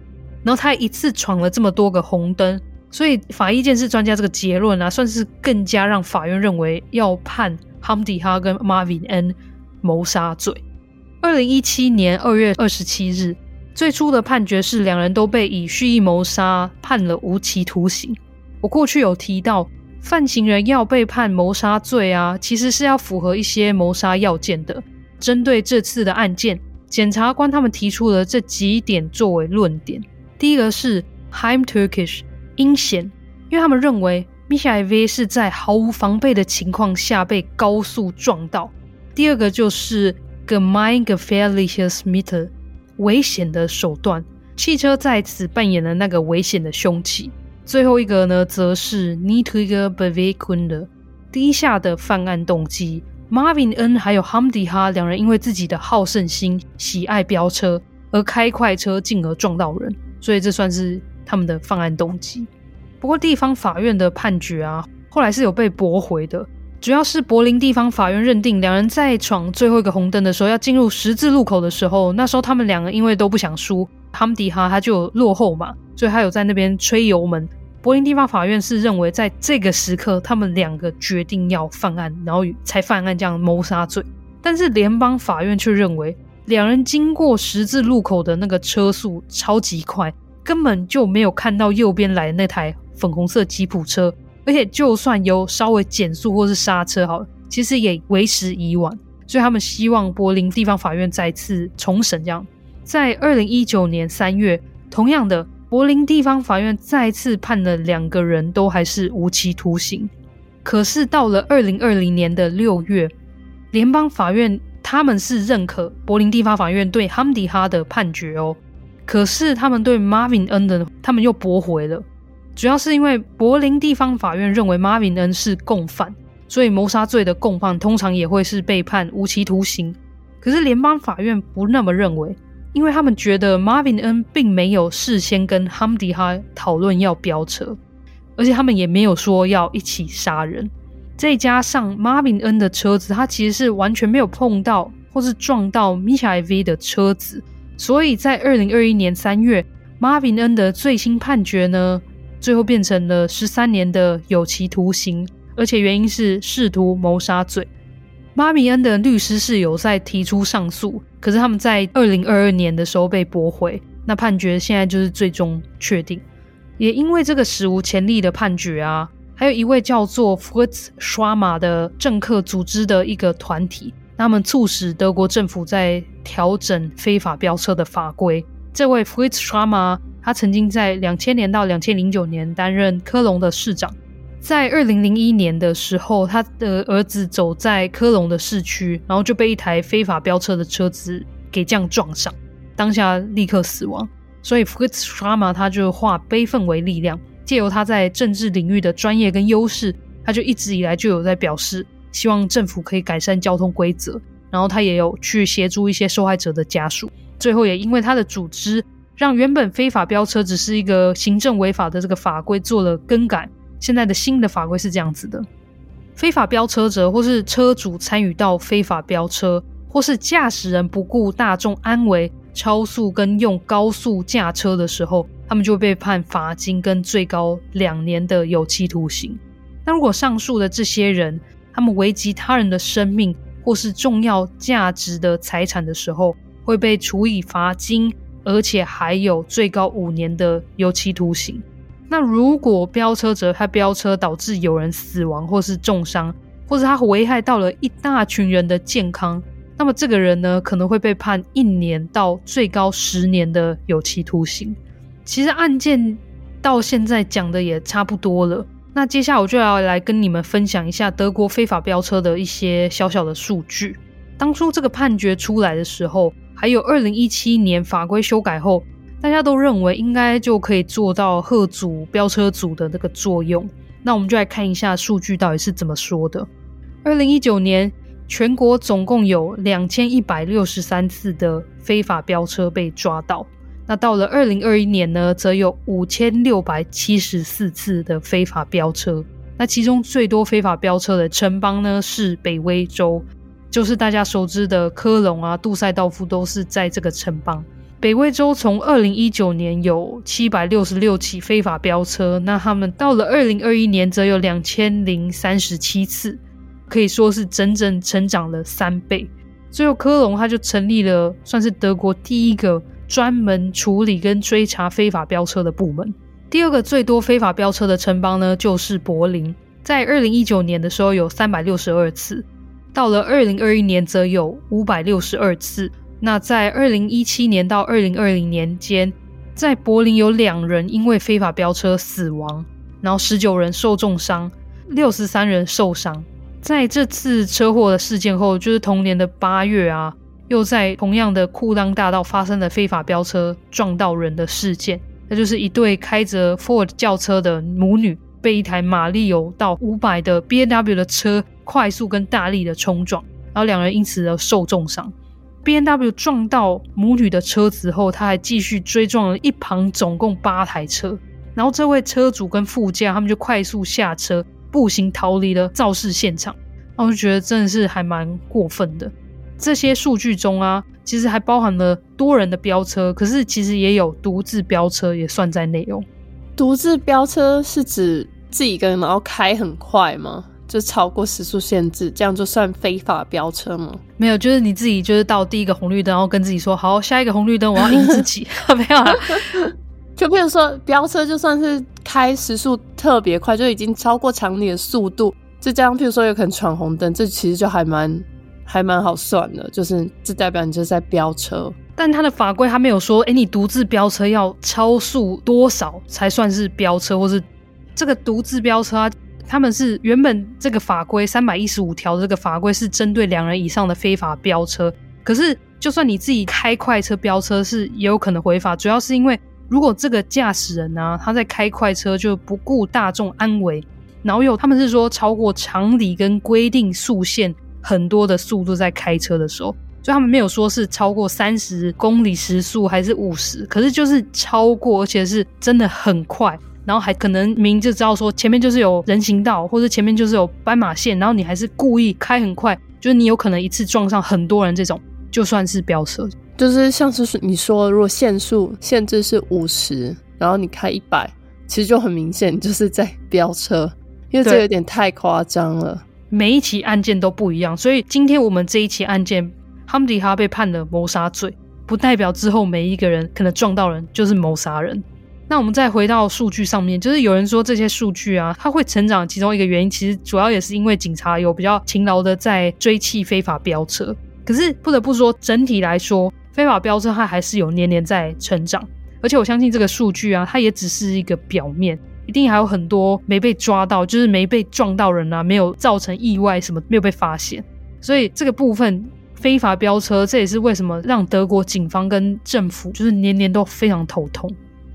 [0.43, 9.35] 然后他一次闯了这么多个红灯，所以法医鉴识专家这个结论啊，算是更加让法院认为要判哈姆迪哈跟 Marvin N
[9.81, 10.53] 谋杀罪。
[11.21, 13.35] 二零一七年二月二十七日，
[13.75, 18.15] 最初的判决是两人都被以蓄意谋杀判了无期徒刑。
[18.59, 19.69] 我过去有提到，
[20.01, 24.81] 犯行人要被判谋杀罪啊，其实是要符合一些谋杀要件的。
[25.19, 30.01] 针对这次的案件，检察官他们提出了这几点作为论点。
[30.37, 32.21] 第一个是 Heimtückisch
[32.55, 33.11] 阴险，
[33.49, 38.71] 因为他们认为 MichaeV 是在毫无防备的情况下被高速撞到。
[39.13, 40.15] 第二个就是
[40.47, 42.49] Gemeingefährliches Mittel
[42.97, 44.23] 危险的手段，
[44.55, 47.29] 汽车在此扮演了那个危险的凶器。
[47.69, 50.87] 最后一个呢，则是 Niedrige Beweggründe
[51.31, 53.03] 低下的犯案动机。
[53.29, 62.47] Marvin N 还有 Hamdi 哈两人因为自己的好胜心、喜爱飙车而开快车，进而撞到人，所以这算是他们的犯案动机。
[62.99, 66.43] 不过地方法院的判决啊，后来是有被驳回的，
[66.81, 77.47] 主要是柏林地方法院认定两人在闯最后一个红灯的时候，要进入十字路口的时候，那时候他们两个因为都不想输，Hamdi 哈他就落后嘛，所以他有在那边吹油门。
[77.81, 84.03] 柏林地方法院是认为，在这个时刻，他们两个决定要犯案，然后才犯案这样谋杀罪。
[84.41, 86.15] 但是联邦法院却认为，
[86.45, 90.13] 两人经过十字路口的那个车速超级快，
[90.43, 94.13] 根本就没有看到右边来的那台粉红色吉普车，
[94.45, 98.91] 而且就算有稍微减速或是刹车，好了，其实也为时已晚。
[99.25, 102.21] 所以他们希望柏林地方法院再次重审。
[102.25, 102.45] 这样，
[102.83, 104.61] 在二零一九年三月，
[104.91, 105.47] 同样的。
[105.69, 110.09] 柏林地方法院再次判了两个人都还是无期徒刑，
[110.63, 113.07] 可是到了二零二零年的六月，
[113.69, 118.55] 联邦法院他们是认可柏林地方法院对哈姆迪哈的判决哦，
[119.05, 122.03] 可是他们对 Marvin N 的他们又驳回了，
[122.55, 126.11] 主要是因为柏林地方法院认为 Marvin N 是共犯，
[126.47, 129.93] 所以谋杀罪的共犯通常也会是被判无期徒刑，
[130.39, 132.35] 可是联邦法院不那么认为。
[132.73, 137.75] 因为他们觉得 Marvin N 并没有事先跟 Hamdi 哈讨论要飙车，
[138.35, 140.69] 而且他们也没有说要一起杀人。
[141.17, 147.43] 再加上 Marvin N 的车子，他其实是完全没有碰到或是撞到 Michael V 的车子，
[147.75, 149.65] 所以在二零二一年三月
[149.99, 152.01] ，Marvin N 的最新判决呢，
[152.39, 157.67] 最后变成了十三年的有期徒刑，而且原因是试图谋杀罪。
[158.33, 163.81] 马米恩的律师是有在提出上诉，可是他们在二零二二年的时候被驳回。
[164.05, 166.19] 那判决现在就是最终确定。
[166.77, 178.43] 也因为这个史无前例的判决啊，还有一位叫做 Fritz Schramer 的政客组织的一个团体，他们促使德国政府在调整非法飙车的法规。
[178.73, 183.93] 这位 Fritz Schramer 他曾经在两千年到两千零九年担任科隆的市长。
[184.49, 192.33] 在二零零一年的时候，他的儿子走在科隆的市区，然后就被一台非法飙车的车子给这样撞上，
[192.75, 194.09] 当下立刻死亡。
[194.41, 199.93] 所以 Fritz Schama 他就化悲愤为力量，借由他在政治领域的专业跟优势，
[200.25, 204.19] 他就一直以来就有在表示，希望政府可以改善交通规则。
[204.49, 207.07] 然后他也有去协助一些受害者的家属。
[207.37, 208.83] 最后也因为他的组织，
[209.15, 213.47] 让原本非法飙车只是一个行政违法的这个法规做了更改。
[213.79, 215.41] 现在的新的法规是这样子的：
[216.15, 229.37] 非法飙车者，或是车主参与到非法飙车，或是驾驶人不顾大众安危、超速跟用高速驾车的时候，他们就会被判罚金跟最高两年的有期徒刑。
[229.85, 231.39] 那如果上述的这些人，
[231.73, 238.13] 他们危及他人的生命或是重要价值的财产的时候，会被处以罚金，
[238.43, 241.61] 而且还有最高五年的有期徒刑。
[242.09, 246.33] 那如果飙车者他飙车导致有人死亡或是重伤，
[246.67, 249.41] 或者他危害到了一大群人的健康，
[249.77, 254.75] 那么这个人呢，可能会被判一年到最高十年的有期徒刑。
[255.23, 256.17] 其实案件
[256.61, 263.95] 到现在讲的也差不多了，那接下来我就要来跟你们分享一下德国非法飙车的一些小小的数据。
[264.35, 268.83] 当初这个判决出来的时候，还有二零一七年法规修改后，
[269.21, 273.67] 大家都认为应该就可以做到贺组飙车组的那个作用。
[274.01, 276.47] 那我们就来看一下数据到底是怎么说的。
[277.03, 277.91] 二零一九年，
[278.27, 283.45] 全国总共有两千一百六十三次的非法飙车被抓到。
[283.85, 289.23] 那到了二零二一年呢，则有五千六百七十四次的非法飙车。
[289.57, 293.21] 那其中最多非法飙车的城邦呢，是北威州，
[293.69, 297.61] 就是大家熟知的科隆啊、杜塞道夫都是在这个城邦。
[297.99, 306.39] 北威州从二零一九年有七百六十六起非法飙车，那他们到了二零二一年则有两千零三十七次，
[306.87, 309.29] 可以说是整整成长了三倍。
[309.69, 312.81] 最后科隆他就成立了，算是德国第一个。
[313.09, 316.13] 专门处理跟追查非法飙车的部门。
[316.47, 322.45] 第二个最多非法飙车的城邦呢，就是柏林，在二零一九年的时候有三百六十二次，
[322.93, 325.91] 到了二零二一年则有五百六十二次。
[326.19, 329.11] 那在二零一七年到二零二零年间，
[329.53, 332.65] 在柏林有两人因为非法飙车死亡，
[333.01, 334.51] 然后十九人受重伤，
[334.89, 336.23] 六十三人受伤。
[336.61, 340.13] 在这次车祸的事件后，就是同年的八月啊。
[340.49, 355.13] 又在同样的库当大道发生了非法飙车撞到人的事件，那就是一对开着 Ford 轿车的母女被一台马力有到五百的 B N W 的车快速跟大力的冲撞，然后两人因此而受重伤。
[355.63, 361.17] B N W 撞到母女的车子后，他还继续追撞了一旁总共八台车，
[361.53, 366.55] 然后这位车主跟副驾他们就快速下车步行逃离了肇事现场。
[366.95, 369.11] 然后我就觉得真的是还蛮过分的。
[369.57, 376.01] 这些数据中啊，其实还包含了多人的飙车，可是其实也有独自飙车也算在内哦。
[376.55, 380.45] 独自飙车是指自己一个人然后开很快吗？
[380.69, 383.93] 就超过时速限制，这样就算非法飙车吗？
[384.15, 388.47] 没有，就是你自己就是到第一个红绿灯，然后跟自己说好，下一个红绿灯我要赢自己，
[388.77, 389.13] 没有啊？
[390.15, 395.97] 就比如说飙车，就算是开时速特别快，就已经超过常理的速度，就这样。
[395.97, 398.23] 譬如说有可能闯红灯，这其实就还蛮。
[398.71, 407.41] 还蛮好算的，就是这代表你就是在飙车，但他的法规他没有说，哎，你独自飙车要超速多少才算是飙车，或是
[407.95, 409.09] 这个独自飙车啊？
[409.49, 414.93] 他们是原本这个法规三百一十五条这个法规是针对两人以上的非法飙车，
[415.23, 419.37] 可是就算你自己开快车飙车是也有可能违法，主要是因为
[419.67, 423.83] 如果这个驾驶人呢、他在开快车就不顾大众安危，
[424.21, 427.53] 然后有他们是说超过常理跟规定速限。
[427.81, 429.71] 很多的速度在开车的时候，
[430.03, 436.59] 所以他们没有说是超过三十公里时速还是五十，可是就是超过，而且是真的很快，
[436.89, 446.27] 然后还可能明明就知道说前面就是有人行道，或者前面就是有斑马线，然后你还是故意开很快，就是你有可能一次撞上很多人，这种就算是飙车，
[446.57, 451.31] 就是像是你说，如果限速限制是五十，然后你开一百，
[451.67, 453.87] 其实就很明显就是在飙车，
[454.31, 456.03] 因为这有点太夸张了。
[456.29, 459.47] 每一起案件都不一样，所以今天我们这一起案件，
[459.85, 465.03] 哈姆迪哈被判了谋杀罪，不代表之后每一个人可能撞到人就是谋杀人。
[465.49, 474.15] 那我们再回到数据上面，就是有人说这些数据啊，它会成长，其中一个原因其实主要也是因为警察有比较勤劳的在追缉非法飙车。
[474.45, 478.87] 可是不得不说，整体来说，非法飙车它还是有年年在成长，
[479.23, 481.97] 而且我相信这个数据啊，它也只是一个表面。
[482.27, 487.63] 一定还有很多没被抓到，就是没被撞到人啊，没有造成意外什么，没有被发现。
[487.99, 494.47] 所以这个部分非法飙车，这也是为什么让德国警方跟政府就是年年都非常头痛。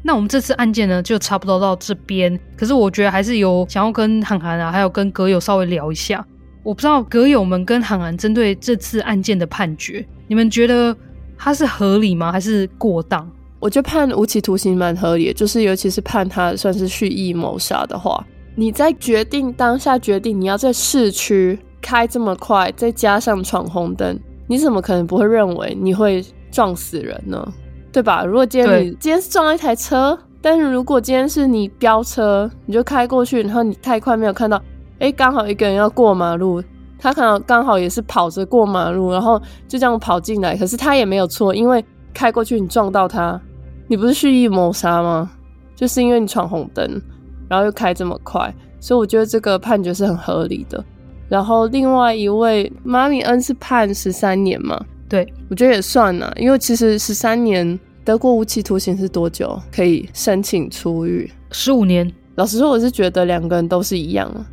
[0.07, 2.39] 那我们这次案件呢，就差不多到这边。
[2.59, 6.25] 可是我觉得还是有想要跟韩寒啊，还有跟阁友稍微聊一下。
[6.63, 10.95] 我不知道阁友们跟韩寒针对这次案件的判决，你们觉得
[11.39, 12.31] 它是合理吗？
[12.31, 13.27] 还是过当？
[13.59, 18.23] 我觉得判无期徒刑蛮合理的，就是尤其是判他算是蓄意谋杀的话，
[18.55, 27.53] 你在决定当下决定你要在市区开这么快，再加上闯红灯，你怎么可能不会认为你会撞死人呢？
[27.95, 28.25] 对吧？
[28.25, 34.61] 如果今天你今天是撞了一台车，但是如果今天是你飙车，你就开过去，然后你太快没有看到，
[34.99, 36.61] 哎，刚好一个人要过马路，
[36.99, 43.41] 他可能刚好也是跑着过马路，然后就这样跑进来，可是他也没有错，因为开过去你撞到他。
[43.87, 45.31] 你不是蓄意谋杀吗？
[45.77, 47.01] 就是因为你闯红灯，
[47.49, 50.85] 然后又开这么快，所以我觉得这个判决是很合理的。
[51.29, 54.85] 然后另外一位马米恩是判十三年嘛？
[55.15, 61.31] 对，我觉得也算啊，因为其实十三年德国无期徒刑是多久可以申请出狱？
[61.53, 62.13] 十五年。
[62.35, 64.45] 老实说，我是觉得两个人都是一样啊，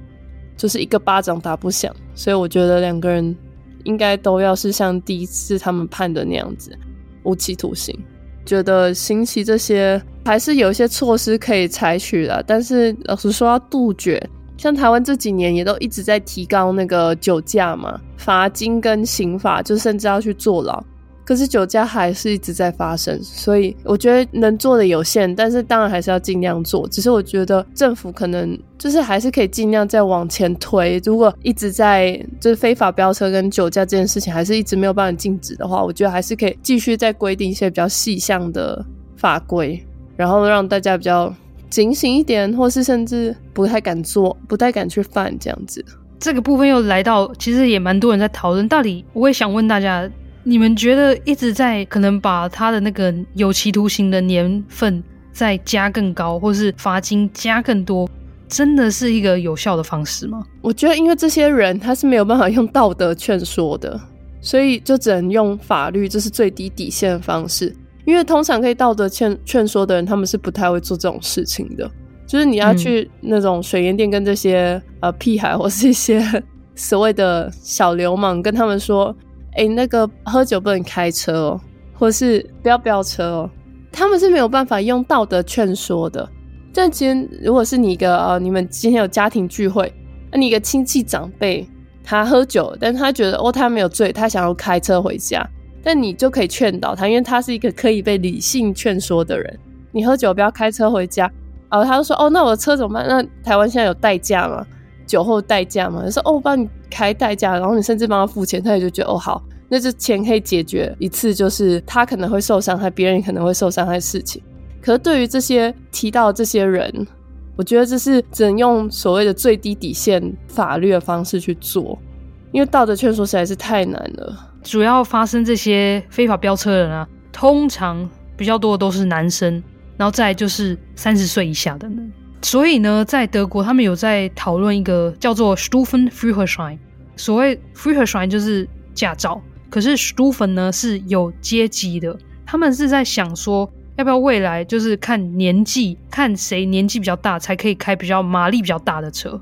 [0.56, 3.36] 就是一个巴掌打不响，所以我觉得两个人
[3.86, 6.78] 应该都要是像第一次他们判的那样子。
[7.24, 7.98] 无期徒刑。
[8.46, 14.22] 觉得刑期这些还是有一些措施可以采取的，但是老实说要杜绝，
[14.62, 20.84] 像台湾这几年也都一直在提高那个酒驾嘛，罚金跟刑罚，就甚至要去坐牢。
[21.26, 26.88] 可是酒驾还是一直在发生，所以我觉得能做的有限，但是当然还是要尽量做。
[26.90, 31.02] 只是我觉得政府可能就是还是可以尽量再往前推。
[31.04, 38.86] 如果一直在就是非法飙车跟酒驾这件事情还是一直没有办法禁止的话，我觉得还是可以继续再规定一些比较细项的
[39.16, 39.84] 法规，
[40.16, 41.34] 然后让大家比较
[41.72, 45.84] 警醒一点，或是甚至不太敢做、不太敢去犯这样子。
[46.20, 50.08] 这个部分又来到，其实也蛮多人在讨论，到底我也想问大家。
[50.44, 58.10] 你们觉得一直在可能把他的那个有期徒刑的年份再加更高，或是罚金加更多，
[58.48, 60.44] 真的是一个有效的方式吗？
[60.60, 64.02] 我觉得，因为这些人他是没有办法用道德劝说的，
[64.42, 67.76] 所以就只能用法律，这是最低底线的方式。
[68.12, 71.90] 因为通常可以道德劝劝说的人，他们是不太会做这种事情的。
[72.28, 76.22] 就是你要去那种水烟店跟这些呃屁孩 或是一些
[76.76, 79.16] 所谓的小流氓，跟他们说。
[79.54, 81.62] 哎、欸，那个喝酒不能开车哦，
[81.94, 83.50] 或是不要飙车哦，
[83.92, 86.26] 他们是没有办法用道德劝说的。
[86.74, 89.94] 但今天如果是你一个呃，你们今天有家庭聚会，
[90.32, 91.68] 那你一个亲戚长辈
[92.02, 95.46] 他喝酒，但他觉得哦他没有醉，他想要开车回家，
[95.84, 99.60] 但你就可以劝导他，因为他是一个可以被理性劝说的人。
[99.92, 101.30] 你喝酒不要开车回家，
[101.70, 103.08] 然后他就说哦，那我的车怎么办？
[103.08, 104.66] 那台湾现在有代驾吗？
[105.06, 114.42] 酒后代驾吗，就说哦，我帮你开代驾，然后你甚至帮他付钱，他也就觉得哦好，那这钱可以解决一次，就是他可能会受伤害，别人也可能会受伤害的事情。
[114.82, 117.06] 可是对于这些提到这些人，
[117.58, 122.00] 我觉得这是只能用所谓的最低底线法律的方式去做，
[122.54, 124.51] 因为道德劝说实在是太难了。
[124.64, 129.62] 主要发生这些非法飙车的人啊，通常比较多的都是男生，
[129.98, 132.12] 然后再就是三十岁以下的人。
[132.42, 136.78] 所以呢，在德国，他们有在讨论一个叫做 Stufenführerschein。
[137.16, 142.18] 所谓 Führerschein 就是驾照，可是 Stufen 呢是有阶级的。
[142.46, 149.40] 他们是在想说，要不要未来就是看年纪，看谁年纪比较大，才可以开比较马力比较大的车。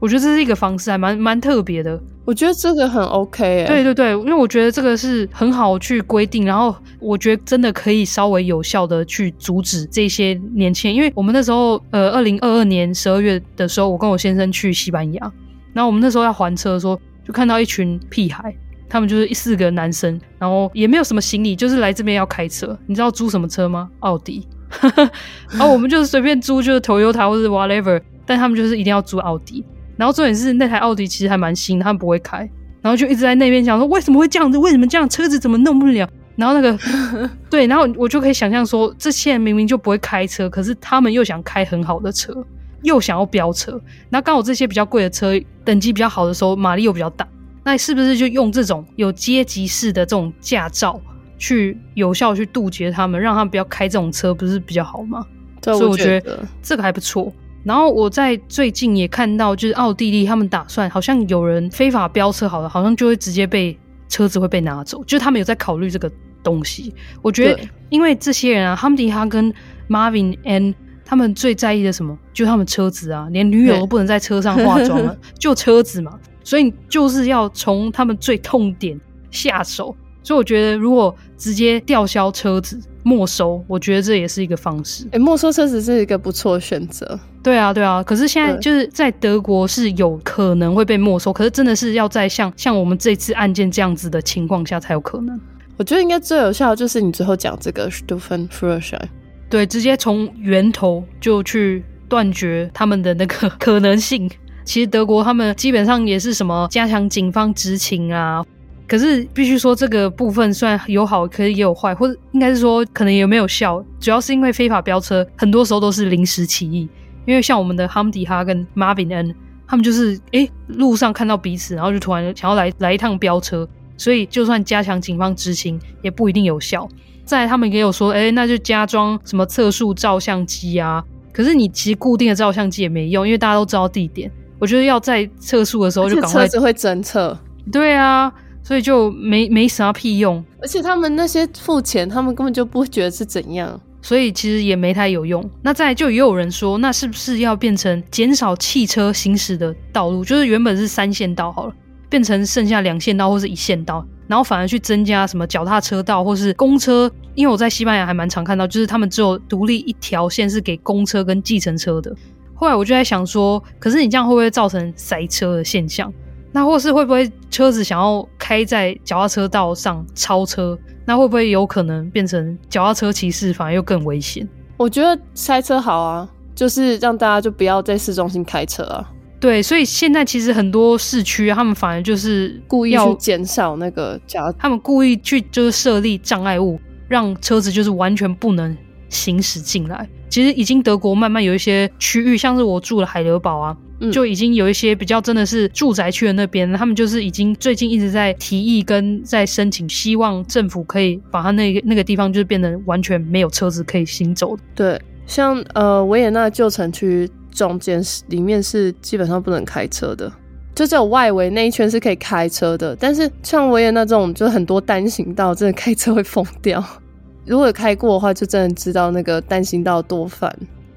[0.00, 2.00] 我觉得这是一个方式，还蛮蛮特别的。
[2.24, 3.66] 我觉得这个很 OK 欸。
[3.66, 10.96] 对对对，因为我觉得这个是很好去规定，然后我觉得真的可以稍微有效的去阻止这些年轻人。
[10.96, 15.32] 因为我们那时候，呃，二零二二年十二月的时候，我跟我先生去西班牙，
[15.74, 18.54] 然后我们那时候要还车的时候，就看到一群屁孩，
[18.88, 22.78] 他们就是一四个男生，然后也没有什么行李，就是来这边要开车。
[22.86, 23.90] 你知道租什么车吗？
[24.00, 24.46] 奥迪。
[25.50, 29.64] 然后我们就是随便租，就是 Toyota 或者 whatever，但他们就是一定要租奥迪。
[30.00, 32.38] 然后重点是那台奥迪其实还蛮新，他们不会开，
[32.80, 36.08] 然后就一直在那边讲说为什么会这样子，为什么这样车子怎么弄不了？
[36.36, 36.78] 然后那个
[37.50, 42.34] 对，然后我就可以想象说，这些人明明就不会开车，可是他们又想开很好的车，
[42.80, 43.78] 又想要飙车。
[44.08, 47.28] 那刚好这些比较贵的车，等级比较好的时候，马力又比较大，
[47.62, 50.98] 那是不是就用这种有阶级式的这种驾照
[51.36, 55.22] 去有效去杜绝他们，让他们不要开这种车，不是比较好吗？
[55.60, 57.30] 对，所以我觉得这个还不错。
[57.62, 66.10] 然后我在最近也看到，就是奥地利他们打算，好像有人非法飙车，好了，好像就会直接被车子会被拿走，就是他们有在考虑这个
[66.42, 66.94] 东西。
[67.20, 69.52] 我觉得，因为这些人啊，哈姆迪哈跟
[69.88, 78.98] Marvin and 他们最在意的什么，就他们车子啊，连女友都不能在车上化妆了， 就车子嘛，所以就是要从他们最痛点
[79.30, 79.94] 下手。
[80.22, 85.04] 所以我觉得，如果直接吊销车子、没收，我觉得这也是一个方式。
[85.06, 87.18] 哎、欸，没收车子是一个不错的选择。
[87.42, 88.02] 对啊，对啊。
[88.02, 95.40] 可是现在就是在德国是有可能会被没收，可是真的是要在像像我们这次案件这样子的情况下才有可能。
[95.78, 99.08] 我觉得应该最有效的就是你最后讲这个 Stufenführerschein。
[99.48, 104.30] 对，直接从源头就去断绝他们的那个 可能性。
[104.62, 108.44] 其实德国他们基本上也是什么加强警方执勤啊。
[108.90, 113.80] 可是必须说，这个部分虽然有好，可是也有坏，或者应该是说可能也没有效。
[114.00, 116.88] 主要是因为非法飙车，很多时候都是临时起意。
[117.24, 119.32] 因为像我们的 Hamdi 哈跟 Marvin N，
[119.68, 123.64] 他们就是诶路上看到彼此，然后就突然想要来来一趟飙车，
[123.96, 126.88] 所以就算加强警方执勤，也不一定有效。
[127.24, 131.00] 再来他们也有说，诶那就加装什么测速照相机啊。
[131.32, 134.28] 可是你其实固定的照相机也没用，因为大家都知道地点。
[134.58, 137.38] 我觉得要在测速的时候就赶快，车子会侦测。
[137.70, 138.32] 对啊。
[138.62, 145.48] 所以就没没啥屁用，而且他们那些付钱，他们根本就不会觉得是怎样，所以其实也没太有用。
[145.62, 150.24] 那再来就也有人说，那是不是要变成减少汽车行驶的道路？
[150.24, 151.74] 就是原本是三线道好了，
[152.08, 162.14] 变成剩下两线道或是一线道，然后反而去增加什么脚踏车道或是公车，因为我在西班牙还蛮常看到，就是他们只有独立一条线是给公车跟计程车的。
[162.54, 166.12] 后来我就在想说，可是你这样会不会造成塞车的现象？
[166.52, 170.78] 那或是会不会车子想要开在脚踏车道上超车？
[171.06, 174.48] 那会不会有可能变成脚踏车骑士反而又更危险？
[174.76, 179.10] 我觉得塞车好啊，就是让大家就不要在市中心开车啊。
[179.38, 186.78] 对，所以现在其实很多市区，他们反而就是故意去减少那个脚，他们故意去就是设立障碍物，
[187.08, 188.76] 让车子就是完全不能
[189.08, 190.08] 行驶进来。
[190.28, 204.62] 其实已经德国慢慢有一些区域，像是我住的海德堡啊，嗯、就已经有一些比较真的是住宅区的那边，他们就是已经最近一直在提议跟在申请，希望政府可以把它那个那个地方就是变得完全没有车子可以行走的。
[204.74, 207.30] 对，像呃维也纳旧城区。
[207.52, 210.32] 中间是里面是基本上不能开车的，
[210.72, 212.94] 就只有外围那一圈是可以开车的。
[212.94, 216.82] 但是像维也纳这种，就很多单行道，真的开车会疯掉。
[217.44, 220.48] 如果有开过的话，就真的知道那个单行道多烦。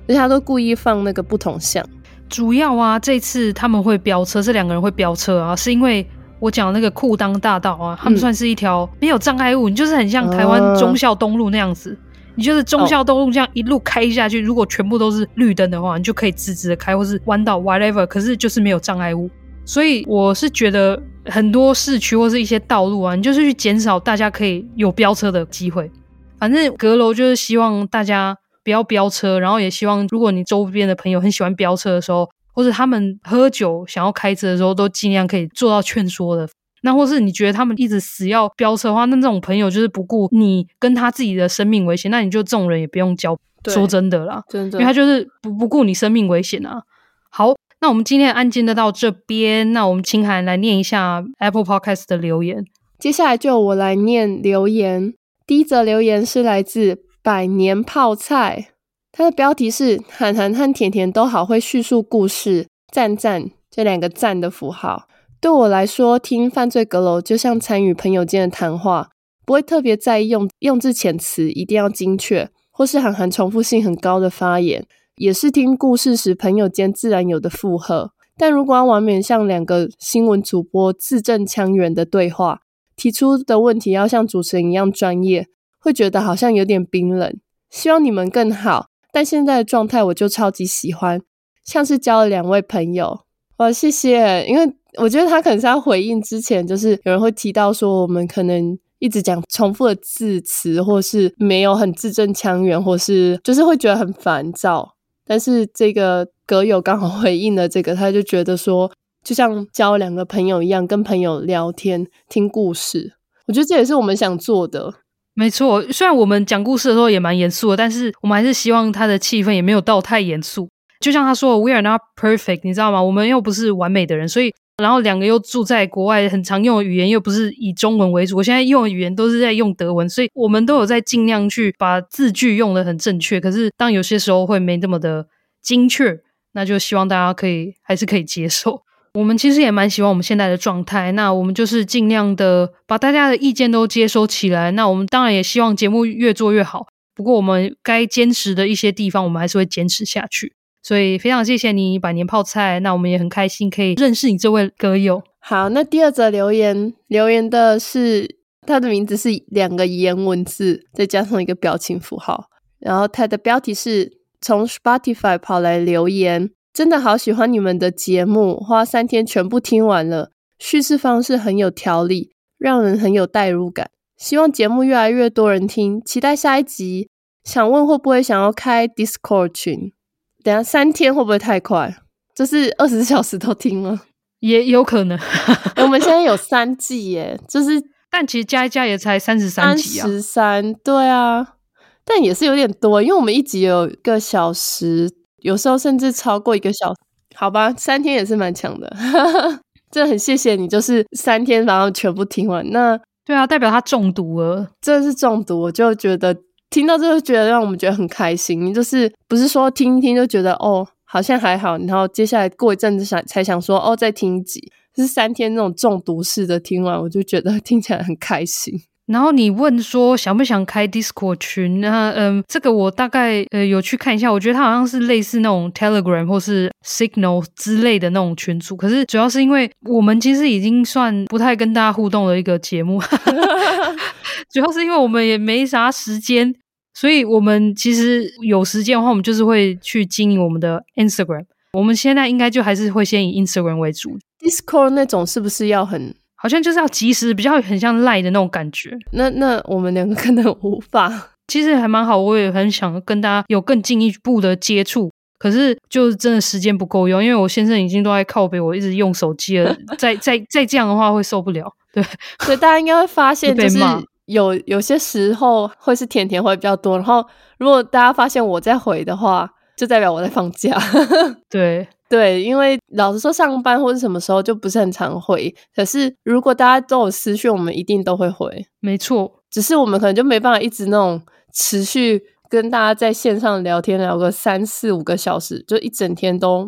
[0.08, 1.84] 而且他都故意放那个不同向。
[2.34, 6.04] 主要啊，这次他们会飙车，这两个人会飙车啊，是因为
[6.40, 11.96] 我讲那个裤裆大道啊，他们算是一条没有障碍物，你就是很像台湾忠孝东路那样子。
[12.34, 14.48] 你就是忠孝东路这样一路开下去，oh.
[14.48, 18.08] 如果全部都是绿灯的话，你就可以直直的开，或是弯道 whatever。
[18.08, 19.30] 可是就是没有障碍物，
[19.64, 25.92] 所以我是觉得很多市区或是一些道路啊，你就是去减少大家可以有飙车的机会。
[26.40, 36.48] 反正阁楼就是希望大家不要飙车，然后也希望如果你周边的朋友很喜欢飙车的时候，或者他们喝酒想要开车的时候，都尽量可以做到劝说的。
[36.82, 43.38] 那或是你觉得他们一直死要飙车的话，那这种朋友就是不顾你跟他自己的生命危险，那你就这种人也不用交。
[43.70, 46.82] 说真的啦，真的，因为他就是不不顾你生命危险啊。
[47.30, 52.66] 好，那我们今天的案件就到这边，那我们请函来念一下 Apple Podcast 的留言。
[53.00, 55.14] 接下来就我来念留言。
[55.48, 58.72] 第一则留言是来自百年泡菜，
[59.14, 65.08] 它的标题是“函函和甜甜都好会叙述故事”，赞赞这两个赞的符号。
[65.40, 69.12] 对我来说，听犯罪阁楼就像参与朋友间的谈话，
[69.46, 78.12] 不会特别在意用用字遣词一定要精确，或是函函重复性很高的发言，也是听故事时朋友间自然有的附和。
[78.38, 82.60] 但如果要完美像两个新闻主播字正腔圆的对话，
[82.98, 85.48] 提出的问题要像主持人一样专业，
[85.84, 87.38] 会觉得好像有点冰冷。
[87.70, 91.22] 希望你们更好，但现在的状态我就超级喜欢，
[91.64, 93.20] 像是交了两位朋友。
[93.58, 94.74] 哇，谢谢，因为。
[95.00, 104.94] 我觉得他可能是要回应之前，就是有人会提到说，我们可能一直讲重复的字词，或是没有很字正腔圆，或是就是会觉得很烦躁。
[105.26, 108.92] 但是这个歌友刚好回应了这个，他就觉得说，
[109.24, 113.14] 就像交两个朋友一样，跟朋友聊天听故事。
[113.48, 114.94] 我觉得这也是我们想做的。
[115.36, 120.70] 没错，虽然我们讲故事的时候也蛮严肃的，但是我们还是希望他的气氛也没有到太严肃。
[121.00, 123.02] 就像他说，We are not perfect，你知道吗？
[123.02, 124.54] 我们又不是完美的人，所以。
[124.82, 128.38] 然后两个又住在国外，很常用的语言又不是以中文为主。
[128.38, 133.40] 我现在用的语言都是在用德文，所以我们都有在尽量去把字句用得很正确。
[133.40, 135.28] 可是当有些时候会没那么的
[135.62, 136.20] 精确，
[136.54, 138.82] 那就希望大家可以还是可以接受。
[139.14, 144.72] 我们其实也蛮喜欢我们现在的状态，那我们就是尽量的把大家的意见都接收起来。
[144.72, 146.88] 那我们当然也希望节目越做越好。
[147.14, 150.56] 不过我们该坚持的一些地方，我们还是会坚持下去。
[150.82, 155.22] 所以非常谢谢你百年泡菜，那我们也很开心可以认识你这位歌友。
[155.40, 162.50] 好，那第二则留言留言的是他的名字是两个颜文字，再加上一个表情符号，
[162.80, 164.12] 然后他的标题是
[164.42, 177.10] 从 Spotify 跑来留言，真的好喜欢你们的节目，花三天全部听完了，叙事方式很有条理，让人很有代入感，希望节目越来越多人听，期待下一集。
[177.44, 179.92] 想问会不会想要开 Discord 群？
[180.44, 181.96] 等下三天会不会太快？
[182.34, 184.02] 就是二十四小时都听了，
[184.40, 185.20] 也有可能。
[185.78, 190.04] 我们现在有三季耶，就是但其实加一加也才三十三集啊。
[190.04, 191.56] 三十三，对啊，
[192.04, 195.12] 但也是有点多，因为我们一集有一个小时，
[195.44, 197.00] 有时候甚至超过一个小时。
[197.36, 198.92] 好吧，三天也是蛮强的，
[199.92, 202.68] 真的很谢谢你，就是三天然后全部听完。
[202.72, 206.36] 那对啊，代表他中毒了，真的是中毒，我就觉得。
[206.70, 214.60] 听到这个觉得让我们觉得很开心，就是不是说听一听就觉得哦好像还好，然后接下来过一阵子想才想说哦再听一集，
[214.96, 218.74] 是三天那种中毒式的听完，我就觉得听起来很开心。
[219.06, 221.82] 然后你问说想不想开 Discord 群？
[221.82, 228.78] 那嗯，这个我大概呃有去看一下，我觉得它好像是类似那种 Telegram 或是 Signal 之类的那种群组。
[228.78, 233.02] 可是主要是因为我们其实已经算不太跟大家互动的一个节目，
[234.50, 236.56] 主要是因为我们也没啥时间，
[236.94, 241.44] 所以我们其实有时间的话，我们就是会去经营我们的 Instagram。
[241.74, 244.18] 我们现在应该就还是会先以 Instagram 为主。
[244.40, 246.16] Discord 那种是不是要很？
[246.44, 248.92] 好像就是要及时，比较很像赖的那种感觉。
[249.14, 251.30] 那那我们两个可能无法。
[251.48, 255.10] 其实还蛮好，我也很想跟大家有更进一步的接触。
[255.40, 259.74] 可是就是真的时间不够用，因为我先生已经都在靠北，我一直用手机了。
[259.98, 261.66] 再再再这样的话会受不了。
[261.94, 262.04] 对，
[262.44, 263.80] 所以大家应该会发现， 就是
[264.26, 266.98] 有有些时候会是甜甜会比较多。
[266.98, 267.26] 然后
[267.58, 270.78] 如果大家发现我在回的话，就代表我在放假。
[271.50, 271.88] 对。
[272.14, 275.52] 对，因为老实说，上班或者什么时候就不是很常回。
[275.76, 278.68] 可是如果大家都有私讯，我们一定都会回。
[278.80, 281.20] 没错，只是我们可能就没办法一直那种
[281.56, 286.68] 持续跟大家在线上聊天，聊个三四五个小时，就一整天都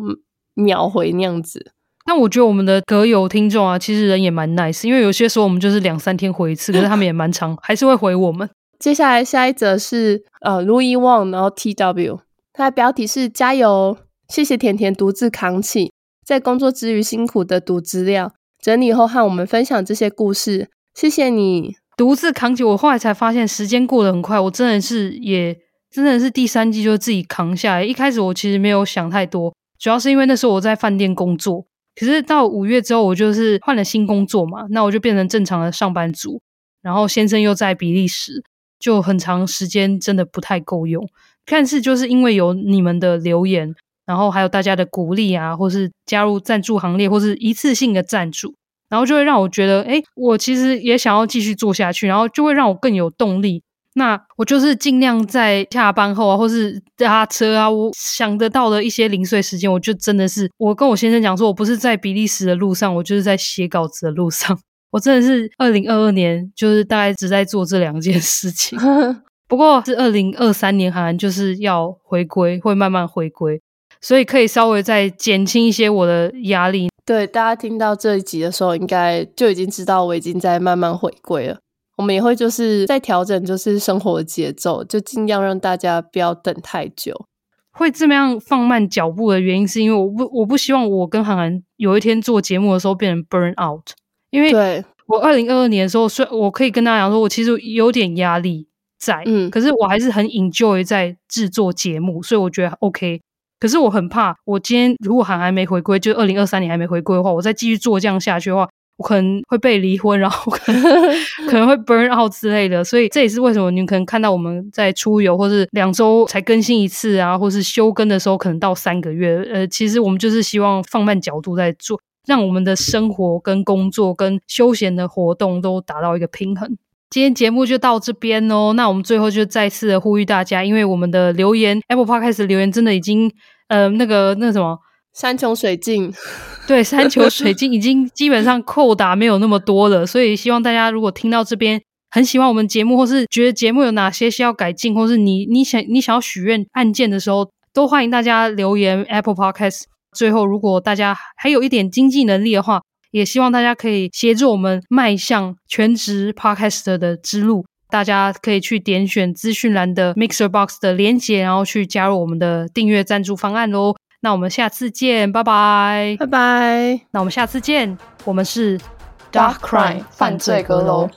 [0.54, 1.70] 秒回那样子。
[2.08, 8.50] 那我觉得我们的阁友听众啊，其实人也蛮 nice，因为有些时候我们就是两三天回一次，可是他们也蛮长， 还是会回我们。
[8.80, 12.18] 接下来下一则是呃，Louis Wang，然后 T W，
[12.52, 13.96] 它的标题是加油。
[14.28, 15.92] 谢谢甜甜独自扛起，
[16.24, 20.68] 在工作之余辛苦的读资料、整理后和我们分享这些故事。
[20.94, 22.64] 谢谢你独自扛起。
[22.64, 25.56] 我后来才发现时间过得很快，我真的是也
[25.90, 27.84] 真的是第三季就自己扛下来。
[27.84, 31.66] 一开始我其实没有想太多，主要是因为那时候我在饭店工作。
[31.94, 36.42] 可是到五月之后，我就是换了新工作嘛，那我就变成正常的上班族。
[36.82, 38.42] 然后先生又在比利时，
[38.78, 41.08] 就很长时间真的不太够用。
[41.46, 43.74] 但是就是因为有你们的留言。
[44.06, 48.54] 然后还有大家的鼓励啊，或是加入赞助行列，或是一次性的赞助，
[48.88, 53.62] 然后就会让我觉得，哎，我其实也想要继续做下去，然后就会让我更有动力。
[53.94, 64.58] 那我就是尽量在下班后啊，或是搭车啊，我想得到的一些零碎时间，我就真的是，我跟我先生讲说，我不是在比利时的路上，我就是在写稿子的路上。
[64.90, 68.78] 我真的是二零二二年，就是大概只在做这两件事情。
[69.48, 73.60] 不过，是二零二三年，好像就是要回归，会慢慢回归。
[74.00, 76.88] 所以可以稍微再减轻一些我的压力。
[77.04, 81.58] 对，大家听到这一集的时候，应该就已经知道我已经在慢慢回归了。
[81.96, 87.26] 我们也会就是在调整，就是生活的节奏，就尽量让大家不要等太久。
[87.72, 93.90] 会这么样放慢脚步的原因，是因为我不我不希望我跟韩寒有一天做节目的时候变成 burn out。
[94.30, 98.66] 因为对我二零二二年的时候，虽然我可以跟大家讲说，我其实有点压力
[98.98, 103.20] 在，嗯，可是我还是很 enjoy 在制作节目，所以我觉得 OK。
[103.58, 110.82] 可是我很怕，我今天如果还还没回归，就二零二三年还没回归的话，我再继续做这样下去的话，我可能会被离婚，然后可能
[111.48, 112.84] 可能会 burn out 之类的。
[112.84, 119.42] 所以这也是为什么你可能看到我们在出游，或是两周才更新一次啊，或是休更的时候可能到三个月。
[119.52, 126.76] 呃，其实我们就是希望放慢角度在做，让我们的生活跟工作跟休闲的活动都达到一个平衡。
[127.08, 133.30] 今天节目就到这边哦，那我们最后就再次的呼吁大家，因为我们的留言 Apple Podcast 留言真的已经
[133.68, 134.76] 呃那个那什么
[135.14, 136.12] 山穷水尽，
[136.66, 141.80] 对，山穷水尽已经基本上扣打没有那么多了，所以希望大家如果听到这边
[142.10, 149.84] 很喜欢我们节目，或是觉得节目有哪些需要改进，或是你你想你想要许愿按键的时候，都欢迎大家留言 Apple Podcast。
[150.16, 152.80] 最后，如果大家还有一点经济能力的话，
[153.10, 157.64] 也希望大家可以协助我们迈向全职 Podcaster 的之路。
[157.88, 163.94] 大家可以去点选资讯栏的 Mixer Box 的连接，然后去加入我们的订阅赞助方案喽。
[164.20, 167.00] 那我们下次见，拜拜，拜拜。
[167.12, 168.76] 那我们下次见，我们是
[169.30, 171.08] Dark Crime 犯罪阁楼。